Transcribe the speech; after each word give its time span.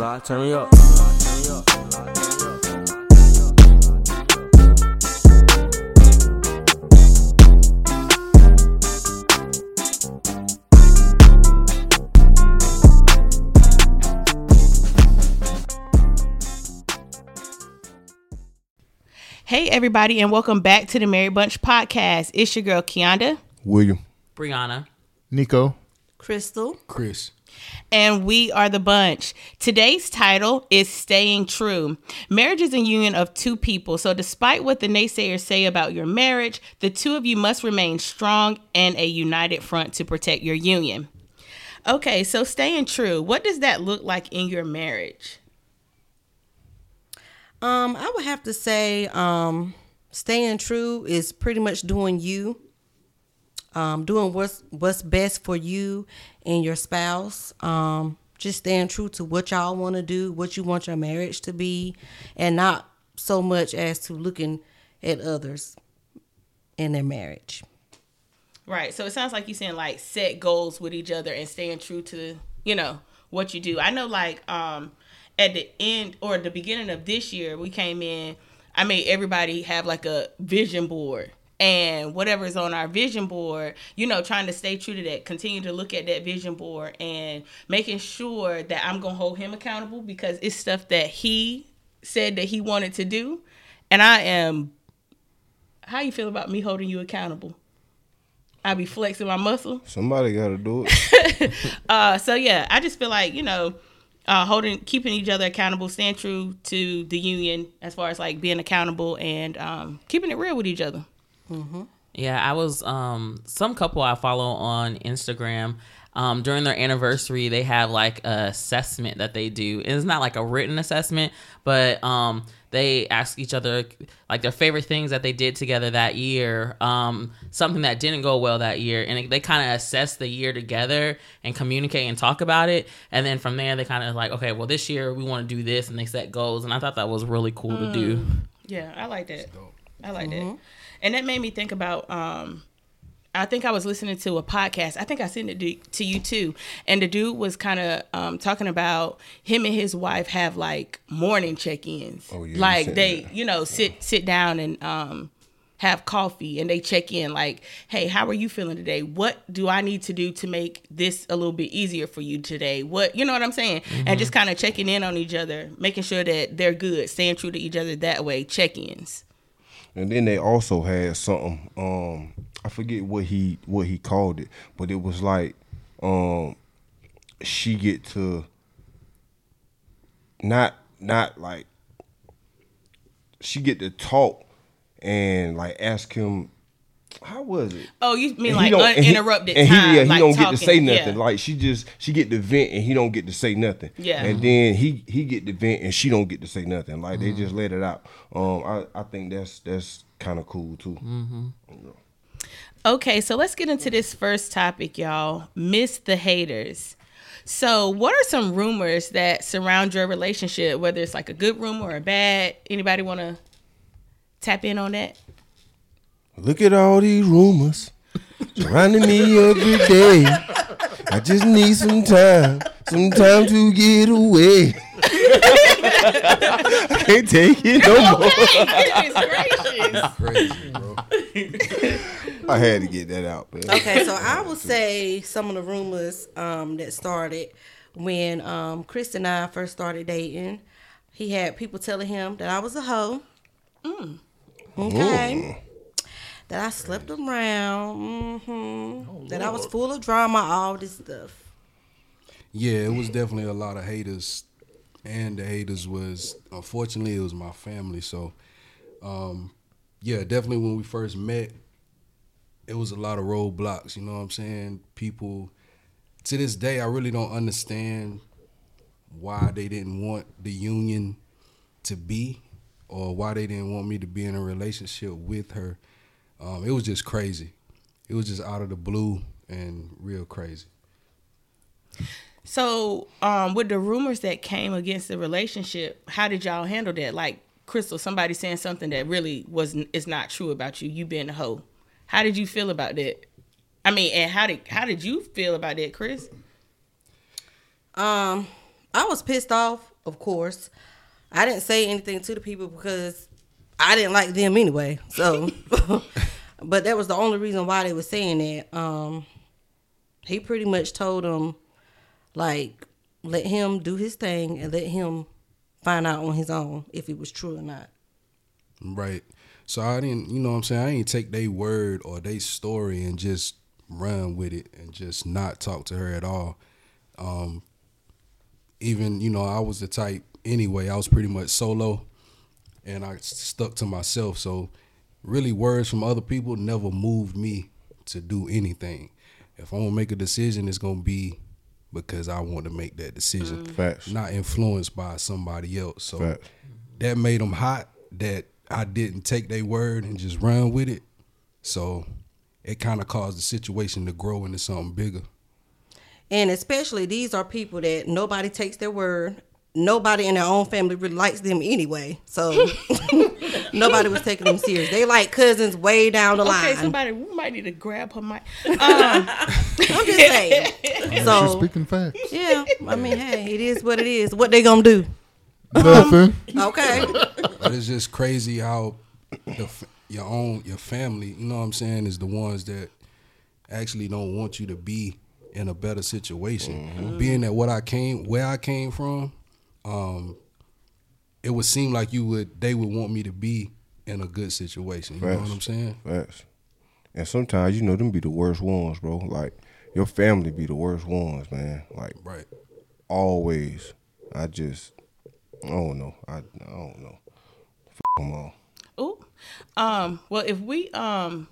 up, 0.00 0.18
turn 0.24 0.40
me 0.40 0.52
up. 0.54 0.70
Turn 0.70 1.42
me 1.42 1.48
up. 1.50 1.64
Hey, 19.44 19.68
everybody, 19.68 20.20
and 20.20 20.30
welcome 20.30 20.60
back 20.60 20.88
to 20.88 20.98
the 20.98 21.06
Mary 21.06 21.28
Bunch 21.28 21.60
podcast. 21.60 22.30
It's 22.32 22.56
your 22.56 22.62
girl, 22.62 22.80
Kianda, 22.80 23.36
William. 23.66 23.98
Brianna. 24.34 24.86
Nico. 25.30 25.74
Crystal. 26.16 26.78
Chris. 26.86 27.32
And 27.92 28.24
we 28.24 28.52
are 28.52 28.68
the 28.68 28.80
bunch. 28.80 29.34
Today's 29.58 30.10
title 30.10 30.66
is 30.70 30.88
Staying 30.88 31.46
True. 31.46 31.96
Marriage 32.28 32.60
is 32.60 32.74
a 32.74 32.80
union 32.80 33.14
of 33.14 33.34
two 33.34 33.56
people, 33.56 33.98
so 33.98 34.14
despite 34.14 34.64
what 34.64 34.80
the 34.80 34.88
naysayers 34.88 35.40
say 35.40 35.64
about 35.64 35.92
your 35.92 36.06
marriage, 36.06 36.60
the 36.80 36.90
two 36.90 37.16
of 37.16 37.26
you 37.26 37.36
must 37.36 37.64
remain 37.64 37.98
strong 37.98 38.58
and 38.74 38.96
a 38.96 39.06
united 39.06 39.62
front 39.62 39.94
to 39.94 40.04
protect 40.04 40.42
your 40.42 40.54
union. 40.54 41.08
Okay, 41.86 42.24
so 42.24 42.44
staying 42.44 42.84
true, 42.84 43.22
what 43.22 43.42
does 43.42 43.60
that 43.60 43.80
look 43.80 44.02
like 44.02 44.32
in 44.32 44.48
your 44.48 44.64
marriage? 44.64 45.38
Um, 47.62 47.96
I 47.96 48.10
would 48.14 48.24
have 48.24 48.42
to 48.44 48.54
say, 48.54 49.06
um, 49.08 49.74
staying 50.10 50.58
true 50.58 51.04
is 51.06 51.32
pretty 51.32 51.60
much 51.60 51.82
doing 51.82 52.20
you. 52.20 52.60
Um, 53.74 54.04
doing 54.04 54.32
what's 54.32 54.64
what's 54.70 55.02
best 55.02 55.44
for 55.44 55.56
you 55.56 56.06
and 56.44 56.64
your 56.64 56.76
spouse. 56.76 57.54
Um, 57.60 58.18
just 58.38 58.58
staying 58.58 58.88
true 58.88 59.08
to 59.10 59.24
what 59.24 59.50
y'all 59.50 59.76
want 59.76 59.96
to 59.96 60.02
do, 60.02 60.32
what 60.32 60.56
you 60.56 60.62
want 60.62 60.86
your 60.86 60.96
marriage 60.96 61.40
to 61.42 61.52
be, 61.52 61.94
and 62.36 62.56
not 62.56 62.90
so 63.16 63.42
much 63.42 63.74
as 63.74 63.98
to 64.00 64.14
looking 64.14 64.60
at 65.02 65.20
others 65.20 65.76
in 66.78 66.92
their 66.92 67.04
marriage. 67.04 67.62
Right. 68.66 68.94
So 68.94 69.04
it 69.04 69.12
sounds 69.12 69.32
like 69.32 69.46
you're 69.48 69.54
saying 69.54 69.76
like 69.76 70.00
set 70.00 70.40
goals 70.40 70.80
with 70.80 70.94
each 70.94 71.10
other 71.10 71.32
and 71.32 71.48
staying 71.48 71.80
true 71.80 72.02
to, 72.02 72.38
you 72.64 72.74
know, 72.74 73.00
what 73.28 73.52
you 73.52 73.60
do. 73.60 73.78
I 73.78 73.90
know 73.90 74.06
like 74.06 74.48
um 74.50 74.92
at 75.38 75.54
the 75.54 75.68
end 75.80 76.16
or 76.20 76.38
the 76.38 76.50
beginning 76.50 76.90
of 76.90 77.04
this 77.04 77.32
year, 77.32 77.56
we 77.56 77.70
came 77.70 78.02
in, 78.02 78.36
I 78.74 78.84
made 78.84 79.06
everybody 79.06 79.62
have 79.62 79.86
like 79.86 80.06
a 80.06 80.28
vision 80.38 80.86
board. 80.86 81.32
And 81.60 82.14
whatever 82.14 82.46
is 82.46 82.56
on 82.56 82.72
our 82.72 82.88
vision 82.88 83.26
board, 83.26 83.74
you 83.94 84.06
know, 84.06 84.22
trying 84.22 84.46
to 84.46 84.52
stay 84.52 84.78
true 84.78 84.94
to 84.94 85.02
that, 85.04 85.26
continue 85.26 85.60
to 85.60 85.72
look 85.72 85.92
at 85.92 86.06
that 86.06 86.24
vision 86.24 86.54
board 86.54 86.96
and 86.98 87.44
making 87.68 87.98
sure 87.98 88.62
that 88.62 88.82
I'm 88.84 88.98
going 88.98 89.14
to 89.14 89.18
hold 89.18 89.36
him 89.36 89.52
accountable 89.52 90.00
because 90.00 90.38
it's 90.40 90.56
stuff 90.56 90.88
that 90.88 91.06
he 91.06 91.66
said 92.02 92.36
that 92.36 92.46
he 92.46 92.62
wanted 92.62 92.94
to 92.94 93.04
do. 93.04 93.42
And 93.90 94.00
I 94.00 94.20
am, 94.20 94.72
how 95.82 96.00
you 96.00 96.12
feel 96.12 96.28
about 96.28 96.48
me 96.50 96.60
holding 96.62 96.88
you 96.88 97.00
accountable? 97.00 97.54
I 98.64 98.74
be 98.74 98.86
flexing 98.86 99.26
my 99.26 99.36
muscle. 99.36 99.80
Somebody 99.84 100.32
got 100.32 100.48
to 100.48 100.58
do 100.58 100.86
it. 100.86 101.52
Uh, 101.88 102.18
so 102.18 102.34
yeah, 102.34 102.66
I 102.70 102.80
just 102.80 102.98
feel 102.98 103.08
like 103.08 103.32
you 103.34 103.42
know, 103.42 103.74
uh, 104.26 104.44
holding, 104.44 104.78
keeping 104.80 105.12
each 105.12 105.28
other 105.28 105.46
accountable, 105.46 105.88
staying 105.88 106.14
true 106.14 106.54
to 106.64 107.04
the 107.04 107.18
union 107.18 107.66
as 107.82 107.94
far 107.94 108.10
as 108.10 108.18
like 108.18 108.40
being 108.40 108.58
accountable 108.60 109.16
and 109.18 109.56
um, 109.58 110.00
keeping 110.08 110.30
it 110.30 110.38
real 110.38 110.56
with 110.56 110.66
each 110.66 110.80
other. 110.80 111.04
Yeah, 112.14 112.42
I 112.42 112.54
was 112.54 112.82
um 112.82 113.42
some 113.44 113.74
couple 113.74 114.02
I 114.02 114.14
follow 114.14 114.52
on 114.54 114.96
Instagram. 114.96 115.76
Um, 116.12 116.42
during 116.42 116.64
their 116.64 116.76
anniversary, 116.76 117.48
they 117.48 117.62
have 117.62 117.90
like 117.90 118.24
a 118.24 118.48
assessment 118.48 119.18
that 119.18 119.32
they 119.32 119.48
do. 119.48 119.80
And 119.84 119.92
it's 119.92 120.04
not 120.04 120.20
like 120.20 120.34
a 120.34 120.44
written 120.44 120.76
assessment, 120.78 121.32
but 121.62 122.02
um, 122.02 122.44
they 122.72 123.06
ask 123.08 123.38
each 123.38 123.54
other 123.54 123.84
like 124.28 124.42
their 124.42 124.50
favorite 124.50 124.86
things 124.86 125.12
that 125.12 125.22
they 125.22 125.32
did 125.32 125.54
together 125.54 125.90
that 125.90 126.16
year, 126.16 126.76
um, 126.80 127.30
something 127.52 127.82
that 127.82 128.00
didn't 128.00 128.22
go 128.22 128.38
well 128.38 128.58
that 128.58 128.80
year, 128.80 129.04
and 129.06 129.30
they 129.30 129.38
kind 129.38 129.70
of 129.70 129.76
assess 129.76 130.16
the 130.16 130.26
year 130.26 130.52
together 130.52 131.16
and 131.44 131.54
communicate 131.54 132.08
and 132.08 132.18
talk 132.18 132.40
about 132.40 132.68
it. 132.68 132.88
And 133.12 133.24
then 133.24 133.38
from 133.38 133.56
there, 133.56 133.76
they 133.76 133.84
kind 133.84 134.02
of 134.02 134.16
like, 134.16 134.32
okay, 134.32 134.50
well, 134.50 134.66
this 134.66 134.88
year 134.88 135.14
we 135.14 135.22
want 135.22 135.48
to 135.48 135.54
do 135.54 135.62
this, 135.62 135.88
and 135.88 135.96
they 135.98 136.06
set 136.06 136.32
goals. 136.32 136.64
And 136.64 136.74
I 136.74 136.80
thought 136.80 136.96
that 136.96 137.08
was 137.08 137.24
really 137.24 137.52
cool 137.52 137.76
to 137.78 137.92
do. 137.92 138.26
Yeah, 138.66 138.92
I 138.96 139.06
like 139.06 139.28
that. 139.28 139.46
I 140.02 140.10
like 140.10 140.30
that. 140.30 140.58
And 141.02 141.14
that 141.14 141.24
made 141.24 141.40
me 141.40 141.50
think 141.50 141.72
about 141.72 142.10
um 142.10 142.62
I 143.34 143.44
think 143.46 143.64
I 143.64 143.70
was 143.70 143.86
listening 143.86 144.16
to 144.18 144.38
a 144.38 144.42
podcast. 144.42 144.96
I 144.96 145.04
think 145.04 145.20
I 145.20 145.28
sent 145.28 145.50
it 145.50 145.60
to, 145.60 145.74
to 145.74 146.04
you 146.04 146.18
too. 146.18 146.54
And 146.88 147.00
the 147.00 147.06
dude 147.06 147.36
was 147.36 147.56
kind 147.56 147.78
of 147.78 148.02
um, 148.12 148.38
talking 148.38 148.66
about 148.66 149.20
him 149.42 149.64
and 149.64 149.72
his 149.72 149.94
wife 149.94 150.26
have 150.28 150.56
like 150.56 151.00
morning 151.08 151.54
check-ins. 151.54 152.28
Oh, 152.32 152.42
yeah, 152.42 152.54
you 152.54 152.60
like 152.60 152.84
sent 152.86 152.96
they, 152.96 153.20
that. 153.20 153.34
you 153.34 153.44
know, 153.44 153.64
sit 153.64 154.02
sit 154.02 154.24
down 154.24 154.58
and 154.58 154.82
um 154.82 155.30
have 155.76 156.04
coffee 156.04 156.60
and 156.60 156.68
they 156.68 156.78
check 156.80 157.10
in 157.10 157.32
like, 157.32 157.62
"Hey, 157.88 158.06
how 158.08 158.26
are 158.26 158.34
you 158.34 158.48
feeling 158.50 158.76
today? 158.76 159.02
What 159.02 159.38
do 159.50 159.68
I 159.68 159.80
need 159.80 160.02
to 160.02 160.12
do 160.12 160.30
to 160.32 160.46
make 160.46 160.84
this 160.90 161.24
a 161.30 161.36
little 161.36 161.52
bit 161.52 161.72
easier 161.72 162.06
for 162.06 162.20
you 162.20 162.38
today? 162.38 162.82
What, 162.82 163.16
you 163.16 163.24
know 163.24 163.32
what 163.32 163.42
I'm 163.42 163.52
saying? 163.52 163.82
And 164.06 164.18
just 164.18 164.30
kind 164.30 164.50
of 164.50 164.58
checking 164.58 164.88
in 164.90 165.02
on 165.02 165.16
each 165.16 165.34
other, 165.34 165.70
making 165.78 166.02
sure 166.02 166.22
that 166.22 166.58
they're 166.58 166.74
good, 166.74 167.08
staying 167.08 167.36
true 167.36 167.50
to 167.50 167.58
each 167.58 167.76
other 167.76 167.96
that 167.96 168.26
way, 168.26 168.44
check-ins. 168.44 169.24
And 169.94 170.10
then 170.10 170.24
they 170.24 170.38
also 170.38 170.82
had 170.82 171.16
something. 171.16 171.70
Um, 171.76 172.32
I 172.64 172.68
forget 172.68 173.04
what 173.04 173.24
he 173.24 173.58
what 173.66 173.86
he 173.86 173.98
called 173.98 174.40
it, 174.40 174.48
but 174.76 174.90
it 174.90 175.02
was 175.02 175.22
like, 175.22 175.56
um, 176.02 176.56
she 177.42 177.74
get 177.74 178.04
to 178.06 178.44
not 180.42 180.74
not 180.98 181.40
like 181.40 181.66
she 183.40 183.60
get 183.60 183.78
to 183.80 183.90
talk 183.90 184.44
and 185.00 185.56
like 185.56 185.76
ask 185.80 186.12
him. 186.12 186.50
How 187.22 187.42
was 187.42 187.74
it? 187.74 187.88
Oh, 188.00 188.14
you 188.14 188.34
mean 188.36 188.48
And 188.48 188.56
like 188.56 188.64
he 188.66 188.70
don't- 188.70 188.80
and 188.82 189.04
he- 189.04 189.10
uninterrupted 189.16 189.56
and 189.56 189.68
he, 189.68 189.74
time? 189.74 189.94
yeah, 189.94 190.02
he 190.04 190.08
like 190.08 190.18
don't 190.20 190.36
get 190.38 190.50
to 190.50 190.56
say 190.56 190.80
nothing. 190.80 191.14
Yeah. 191.14 191.18
Like 191.24 191.38
she 191.38 191.56
just 191.56 191.86
she 191.98 192.12
get 192.12 192.30
to 192.30 192.38
vent 192.38 192.70
and 192.72 192.82
he 192.82 192.94
don't 192.94 193.10
get 193.10 193.26
to 193.26 193.32
say 193.32 193.54
nothing. 193.54 193.90
Yeah. 193.98 194.22
And 194.24 194.40
then 194.42 194.74
he 194.74 195.04
he 195.06 195.24
get 195.24 195.46
to 195.46 195.52
vent 195.52 195.82
and 195.82 195.92
she 195.94 196.08
don't 196.08 196.28
get 196.28 196.40
to 196.42 196.46
say 196.46 196.64
nothing. 196.64 197.02
Like 197.02 197.18
Mm-hmm. 197.20 197.36
they 197.36 197.42
just 197.42 197.54
let 197.54 197.72
it 197.72 197.82
out. 197.82 198.06
Um, 198.34 198.62
I 198.64 198.86
I 198.94 199.02
think 199.02 199.32
that's 199.32 199.58
that's 199.60 200.04
kind 200.18 200.38
of 200.38 200.46
cool 200.46 200.76
too. 200.76 200.94
Mm-hmm. 201.02 201.46
Okay, 202.86 203.20
so 203.20 203.36
let's 203.36 203.54
get 203.54 203.68
into 203.68 203.90
this 203.90 204.14
first 204.14 204.52
topic, 204.52 204.96
y'all. 204.96 205.48
Miss 205.54 205.98
the 205.98 206.16
haters. 206.16 206.96
So, 207.44 207.90
what 207.90 208.14
are 208.14 208.24
some 208.28 208.54
rumors 208.54 209.10
that 209.10 209.44
surround 209.44 209.92
your 209.94 210.06
relationship, 210.06 210.78
whether 210.78 211.00
it's 211.02 211.12
like 211.14 211.28
a 211.28 211.34
good 211.34 211.60
rumor 211.60 211.86
or 211.90 211.96
a 211.96 212.00
bad? 212.00 212.56
Anybody 212.70 213.02
want 213.02 213.20
to 213.20 213.36
tap 214.40 214.64
in 214.64 214.78
on 214.78 214.92
that? 214.92 215.18
Look 216.42 216.62
at 216.62 216.72
all 216.72 217.02
these 217.02 217.26
rumors 217.26 217.90
surrounding 218.54 219.02
me 219.02 219.38
every 219.38 219.76
day. 219.86 220.24
I 221.12 221.20
just 221.20 221.44
need 221.44 221.74
some 221.74 222.02
time, 222.02 222.62
some 222.88 223.10
time 223.10 223.44
to 223.46 223.70
get 223.72 224.08
away. 224.08 224.72
I 226.92 227.02
can't 227.04 227.28
take 227.28 227.58
it 227.62 227.86
no 227.86 228.18
more. 228.18 228.30
Crazy, 230.32 230.70
bro. 230.70 230.96
I 232.48 232.58
had 232.58 232.80
to 232.82 232.88
get 232.88 233.08
that 233.08 233.26
out, 233.26 233.52
man. 233.52 233.64
Okay, 233.68 234.02
so 234.06 234.14
I 234.14 234.40
would 234.40 234.56
say 234.56 235.20
some 235.20 235.50
of 235.50 235.56
the 235.56 235.62
rumors 235.62 236.26
um, 236.36 236.78
that 236.78 236.94
started 236.94 237.50
when 237.94 238.40
um, 238.40 238.84
Chris 238.84 239.14
and 239.14 239.26
I 239.26 239.46
first 239.48 239.72
started 239.72 240.06
dating. 240.06 240.62
He 241.12 241.28
had 241.28 241.58
people 241.58 241.78
telling 241.78 242.08
him 242.08 242.38
that 242.38 242.48
I 242.48 242.60
was 242.60 242.76
a 242.76 242.80
hoe. 242.80 243.20
Okay. 244.78 245.64
That 246.50 246.66
I 246.66 246.70
slept 246.70 247.10
around. 247.10 248.40
hmm 248.40 249.28
that 249.28 249.40
I 249.40 249.50
was 249.50 249.66
full 249.66 249.92
of 249.92 250.00
drama, 250.00 250.38
all 250.38 250.76
this 250.76 250.96
stuff. 250.96 251.52
Yeah, 252.52 252.80
it 252.80 252.92
was 252.92 253.08
definitely 253.08 253.44
a 253.44 253.52
lot 253.52 253.76
of 253.76 253.84
haters, 253.84 254.42
and 255.04 255.38
the 255.38 255.44
haters 255.44 255.86
was 255.86 256.34
unfortunately 256.50 257.14
it 257.14 257.20
was 257.20 257.32
my 257.32 257.52
family. 257.52 258.00
So, 258.00 258.32
um, 259.00 259.52
yeah, 260.02 260.24
definitely 260.24 260.56
when 260.56 260.74
we 260.74 260.82
first 260.82 261.16
met, 261.16 261.52
it 262.66 262.74
was 262.74 262.90
a 262.90 262.96
lot 262.96 263.20
of 263.20 263.26
roadblocks. 263.26 263.96
You 263.96 264.02
know 264.02 264.14
what 264.14 264.18
I'm 264.22 264.30
saying? 264.30 264.80
People 264.96 265.50
to 266.24 266.36
this 266.36 266.56
day, 266.56 266.80
I 266.80 266.86
really 266.86 267.12
don't 267.12 267.30
understand 267.30 268.20
why 269.20 269.52
they 269.52 269.68
didn't 269.68 270.04
want 270.04 270.26
the 270.42 270.50
union 270.50 271.16
to 271.84 271.94
be, 271.94 272.42
or 272.88 273.14
why 273.14 273.34
they 273.34 273.46
didn't 273.46 273.72
want 273.72 273.86
me 273.86 273.98
to 273.98 274.06
be 274.08 274.24
in 274.24 274.34
a 274.34 274.42
relationship 274.42 275.12
with 275.12 275.52
her. 275.52 275.78
Um, 276.40 276.64
it 276.64 276.70
was 276.70 276.84
just 276.84 277.04
crazy. 277.04 277.52
It 278.08 278.14
was 278.14 278.26
just 278.26 278.42
out 278.42 278.62
of 278.62 278.70
the 278.70 278.76
blue 278.76 279.20
and 279.48 279.96
real 279.98 280.24
crazy. 280.24 280.66
So, 282.44 283.08
um, 283.22 283.54
with 283.54 283.68
the 283.68 283.78
rumors 283.78 284.20
that 284.20 284.42
came 284.42 284.72
against 284.72 285.08
the 285.08 285.18
relationship, 285.18 286.08
how 286.08 286.28
did 286.28 286.44
y'all 286.44 286.64
handle 286.64 286.92
that? 286.94 287.14
Like 287.14 287.40
Crystal, 287.66 287.98
somebody 287.98 288.34
saying 288.34 288.56
something 288.56 288.90
that 288.90 289.06
really 289.06 289.44
was 289.48 289.74
is 289.92 290.06
not 290.06 290.30
true 290.30 290.50
about 290.50 290.80
you, 290.80 290.88
you 290.88 291.04
being 291.04 291.28
a 291.28 291.32
hoe. 291.32 291.62
How 292.06 292.22
did 292.22 292.36
you 292.36 292.46
feel 292.46 292.70
about 292.70 292.96
that? 292.96 293.26
I 293.84 293.90
mean, 293.90 294.12
and 294.14 294.30
how 294.30 294.46
did 294.46 294.66
how 294.66 294.86
did 294.86 295.04
you 295.04 295.20
feel 295.20 295.54
about 295.54 295.76
that, 295.76 295.92
Chris? 295.92 296.28
Um, 297.94 298.48
I 298.94 299.04
was 299.04 299.22
pissed 299.22 299.52
off 299.52 299.90
of 300.06 300.18
course. 300.18 300.70
I 301.32 301.44
didn't 301.44 301.62
say 301.62 301.86
anything 301.86 302.20
to 302.20 302.34
the 302.34 302.40
people 302.40 302.66
because 302.68 303.28
I 303.80 303.96
didn't 303.96 304.12
like 304.12 304.30
them 304.30 304.56
anyway. 304.56 304.98
So, 305.08 305.50
but 306.62 306.84
that 306.84 306.96
was 306.96 307.08
the 307.08 307.14
only 307.16 307.38
reason 307.38 307.66
why 307.66 307.84
they 307.84 307.92
were 307.92 308.02
saying 308.02 308.38
that. 308.38 308.76
Um, 308.76 309.26
he 310.26 310.38
pretty 310.38 310.66
much 310.66 310.92
told 310.92 311.24
them, 311.24 311.56
like, 312.34 312.86
let 313.22 313.46
him 313.46 313.80
do 313.80 313.96
his 313.96 314.14
thing 314.14 314.58
and 314.58 314.72
let 314.72 314.86
him 314.86 315.26
find 315.82 316.06
out 316.06 316.24
on 316.24 316.34
his 316.34 316.50
own 316.50 316.84
if 316.92 317.08
it 317.08 317.18
was 317.18 317.32
true 317.32 317.56
or 317.56 317.62
not. 317.62 317.88
Right. 318.82 319.22
So 319.66 319.82
I 319.82 320.00
didn't, 320.00 320.30
you 320.30 320.40
know 320.40 320.50
what 320.50 320.56
I'm 320.56 320.62
saying? 320.64 320.82
I 320.82 320.90
didn't 320.92 321.08
take 321.08 321.32
their 321.32 321.50
word 321.50 322.02
or 322.04 322.20
their 322.20 322.40
story 322.40 323.02
and 323.04 323.18
just 323.18 323.54
run 323.88 324.36
with 324.36 324.52
it 324.52 324.68
and 324.78 324.92
just 324.92 325.26
not 325.26 325.60
talk 325.60 325.86
to 325.86 325.96
her 325.96 326.12
at 326.12 326.24
all. 326.24 326.58
Um, 327.18 327.62
even, 328.80 329.20
you 329.20 329.30
know, 329.30 329.44
I 329.44 329.60
was 329.60 329.80
the 329.80 329.88
type 329.88 330.24
anyway, 330.44 330.88
I 330.88 330.96
was 330.96 331.08
pretty 331.08 331.28
much 331.28 331.48
solo 331.48 332.06
and 332.90 333.04
I 333.04 333.16
stuck 333.18 333.74
to 333.76 333.86
myself. 333.86 334.38
So 334.38 334.70
really 335.22 335.52
words 335.52 335.88
from 335.88 336.02
other 336.02 336.20
people 336.20 336.56
never 336.56 336.90
moved 336.90 337.36
me 337.36 337.70
to 338.06 338.20
do 338.20 338.48
anything. 338.48 339.10
If 339.56 339.72
I'm 339.72 339.80
gonna 339.80 339.90
make 339.92 340.12
a 340.12 340.16
decision, 340.16 340.68
it's 340.68 340.78
gonna 340.78 341.02
be 341.02 341.38
because 341.92 342.28
I 342.28 342.40
want 342.40 342.64
to 342.64 342.70
make 342.70 342.96
that 342.96 343.14
decision. 343.14 343.64
Mm. 343.64 343.72
Facts. 343.72 344.10
Not 344.10 344.32
influenced 344.32 344.94
by 344.94 345.16
somebody 345.16 345.78
else. 345.78 346.04
So 346.04 346.18
Facts. 346.18 346.48
that 346.98 347.18
made 347.18 347.40
them 347.40 347.52
hot 347.52 347.88
that 348.12 348.46
I 348.70 348.84
didn't 348.84 349.22
take 349.22 349.48
their 349.48 349.64
word 349.64 350.04
and 350.04 350.18
just 350.18 350.40
run 350.40 350.70
with 350.70 350.88
it. 350.88 351.02
So 351.62 352.06
it 352.64 352.78
kind 352.78 353.00
of 353.00 353.08
caused 353.08 353.38
the 353.38 353.42
situation 353.42 354.06
to 354.06 354.12
grow 354.12 354.44
into 354.44 354.58
something 354.58 354.92
bigger. 354.92 355.22
And 356.30 356.50
especially 356.50 357.06
these 357.06 357.34
are 357.34 357.44
people 357.44 357.80
that 357.80 358.06
nobody 358.06 358.48
takes 358.48 358.76
their 358.76 358.90
word. 358.90 359.42
Nobody 359.74 360.26
in 360.26 360.34
their 360.34 360.44
own 360.44 360.66
family 360.66 360.96
really 360.96 361.14
likes 361.14 361.40
them 361.40 361.58
anyway. 361.62 362.18
So 362.26 362.50
nobody 363.72 364.08
was 364.08 364.20
taking 364.22 364.46
them 364.46 364.58
serious. 364.58 364.90
They 364.90 365.04
like 365.04 365.30
cousins 365.30 365.76
way 365.76 366.10
down 366.10 366.38
the 366.38 366.44
line. 366.44 366.72
Okay, 366.72 366.80
somebody, 366.80 367.12
we 367.12 367.34
might 367.34 367.52
need 367.52 367.62
to 367.64 367.70
grab 367.70 368.12
her 368.14 368.20
mic. 368.22 368.42
Um, 368.66 368.76
I'm 368.80 369.26
just 369.78 370.18
saying. 370.18 370.72
She's 371.12 371.24
So 371.24 371.58
speaking 371.58 371.84
facts. 371.84 372.18
yeah, 372.32 372.64
I 372.86 372.96
mean, 372.96 373.16
hey, 373.16 373.54
it 373.54 373.60
is 373.60 373.84
what 373.84 374.00
it 374.00 374.06
is. 374.06 374.34
What 374.34 374.50
they 374.50 374.62
gonna 374.62 374.82
do? 374.82 375.06
Nothing. 375.72 376.34
Okay. 376.56 377.04
But 377.60 377.72
it's 377.72 377.86
just 377.86 378.10
crazy 378.10 378.58
how 378.58 378.96
the, 379.46 379.68
your 380.08 380.24
own 380.24 380.62
your 380.64 380.78
family, 380.78 381.28
you 381.38 381.46
know 381.46 381.58
what 381.58 381.64
I'm 381.64 381.72
saying, 381.72 382.06
is 382.08 382.18
the 382.18 382.26
ones 382.26 382.64
that 382.64 382.88
actually 383.70 384.08
don't 384.08 384.36
want 384.36 384.58
you 384.58 384.66
to 384.66 384.74
be 384.74 385.16
in 385.52 385.68
a 385.68 385.74
better 385.74 386.02
situation. 386.02 387.16
Being 387.18 387.42
that 387.42 387.52
what 387.54 387.68
I 387.68 387.80
came 387.80 388.24
where 388.24 388.46
I 388.46 388.56
came 388.56 388.90
from, 388.90 389.32
um, 389.84 390.36
it 391.42 391.50
would 391.50 391.64
seem 391.64 391.92
like 391.92 392.12
you 392.12 392.24
would 392.26 392.60
they 392.60 392.74
would 392.74 392.88
want 392.88 393.12
me 393.12 393.22
to 393.22 393.32
be 393.32 393.70
in 394.06 394.20
a 394.20 394.26
good 394.26 394.52
situation. 394.52 395.16
You 395.16 395.26
know 395.26 395.38
what 395.38 395.50
I'm 395.50 395.60
saying? 395.60 396.00
Facts. 396.04 396.44
And 397.14 397.26
sometimes 397.26 397.76
you 397.76 397.82
know 397.82 397.96
them 397.96 398.10
be 398.10 398.20
the 398.20 398.30
worst 398.30 398.60
ones, 398.60 399.00
bro. 399.00 399.16
Like 399.18 399.52
your 399.94 400.06
family 400.06 400.50
be 400.50 400.66
the 400.66 400.74
worst 400.74 401.06
ones, 401.06 401.50
man. 401.50 401.84
Like 401.94 402.14
Right. 402.22 402.46
always. 403.08 403.94
I 404.32 404.46
just, 404.46 404.92
I 405.64 405.68
don't 405.68 405.98
know. 405.98 406.14
I, 406.28 406.36
I 406.36 406.42
don't 406.70 407.00
know. 407.00 407.18
F 407.90 408.00
them 408.16 408.32
all. 408.32 408.54
Ooh. 409.00 409.24
Um, 409.76 410.20
well, 410.28 410.44
if 410.46 410.60
we 410.60 410.88
um, 410.90 411.48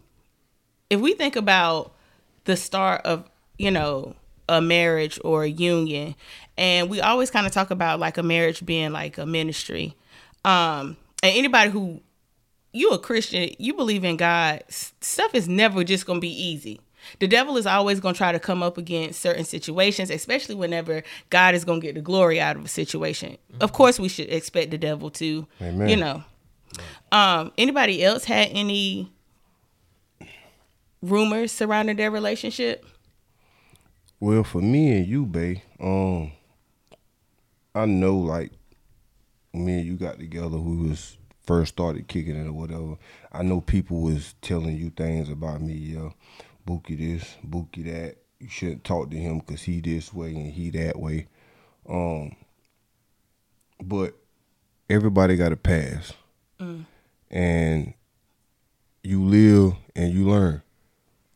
if 0.90 1.00
we 1.00 1.14
think 1.14 1.34
about 1.34 1.94
the 2.44 2.56
start 2.56 3.02
of 3.04 3.28
you 3.58 3.70
know 3.70 4.14
a 4.48 4.60
marriage 4.60 5.18
or 5.24 5.44
a 5.44 5.48
union, 5.48 6.14
and 6.56 6.90
we 6.90 7.00
always 7.00 7.30
kind 7.30 7.46
of 7.46 7.52
talk 7.52 7.70
about 7.70 8.00
like 8.00 8.18
a 8.18 8.22
marriage 8.22 8.64
being 8.64 8.92
like 8.92 9.18
a 9.18 9.26
ministry. 9.26 9.94
Um, 10.44 10.96
and 11.22 11.36
anybody 11.36 11.70
who 11.70 12.00
you 12.72 12.90
a 12.90 12.98
Christian, 12.98 13.50
you 13.58 13.74
believe 13.74 14.04
in 14.04 14.16
God, 14.16 14.62
stuff 14.68 15.34
is 15.34 15.48
never 15.48 15.84
just 15.84 16.06
gonna 16.06 16.20
be 16.20 16.42
easy. 16.42 16.80
The 17.20 17.26
devil 17.26 17.56
is 17.56 17.66
always 17.66 18.00
gonna 18.00 18.14
try 18.14 18.32
to 18.32 18.38
come 18.38 18.62
up 18.62 18.76
against 18.76 19.20
certain 19.20 19.44
situations, 19.44 20.10
especially 20.10 20.54
whenever 20.54 21.02
God 21.30 21.54
is 21.54 21.64
gonna 21.64 21.80
get 21.80 21.94
the 21.94 22.00
glory 22.00 22.40
out 22.40 22.56
of 22.56 22.64
a 22.64 22.68
situation. 22.68 23.38
Of 23.60 23.72
course, 23.72 23.98
we 23.98 24.08
should 24.08 24.30
expect 24.30 24.70
the 24.70 24.78
devil 24.78 25.10
to, 25.12 25.46
Amen. 25.60 25.88
you 25.88 25.96
know. 25.96 26.22
Um, 27.10 27.52
anybody 27.56 28.04
else 28.04 28.24
had 28.24 28.48
any 28.52 29.10
rumors 31.02 31.52
surrounding 31.52 31.96
their 31.96 32.10
relationship? 32.10 32.84
Well, 34.20 34.42
for 34.42 34.60
me 34.60 34.96
and 34.96 35.06
you, 35.06 35.26
Bay, 35.26 35.62
um, 35.80 36.32
I 37.74 37.86
know 37.86 38.16
like 38.16 38.50
me 39.52 39.78
and 39.78 39.86
you 39.86 39.96
got 39.96 40.18
together, 40.18 40.58
we 40.58 40.88
was 40.88 41.16
first 41.46 41.74
started 41.74 42.08
kicking 42.08 42.36
it 42.36 42.48
or 42.48 42.52
whatever. 42.52 42.96
I 43.32 43.42
know 43.42 43.60
people 43.60 44.00
was 44.00 44.34
telling 44.42 44.76
you 44.76 44.90
things 44.90 45.28
about 45.30 45.60
me, 45.60 45.74
yeah, 45.74 46.10
Bookie 46.66 46.96
this, 46.96 47.36
Bookie 47.44 47.84
that. 47.84 48.16
You 48.40 48.48
shouldn't 48.48 48.84
talk 48.84 49.10
to 49.10 49.16
him 49.16 49.38
because 49.38 49.62
he 49.62 49.80
this 49.80 50.12
way 50.12 50.34
and 50.34 50.52
he 50.52 50.70
that 50.70 50.98
way. 50.98 51.26
Um, 51.88 52.36
but 53.82 54.14
everybody 54.90 55.36
got 55.36 55.52
a 55.52 55.56
pass, 55.56 56.12
and 57.30 57.94
you 59.02 59.24
live 59.24 59.74
and 59.96 60.12
you 60.12 60.28
learn. 60.28 60.62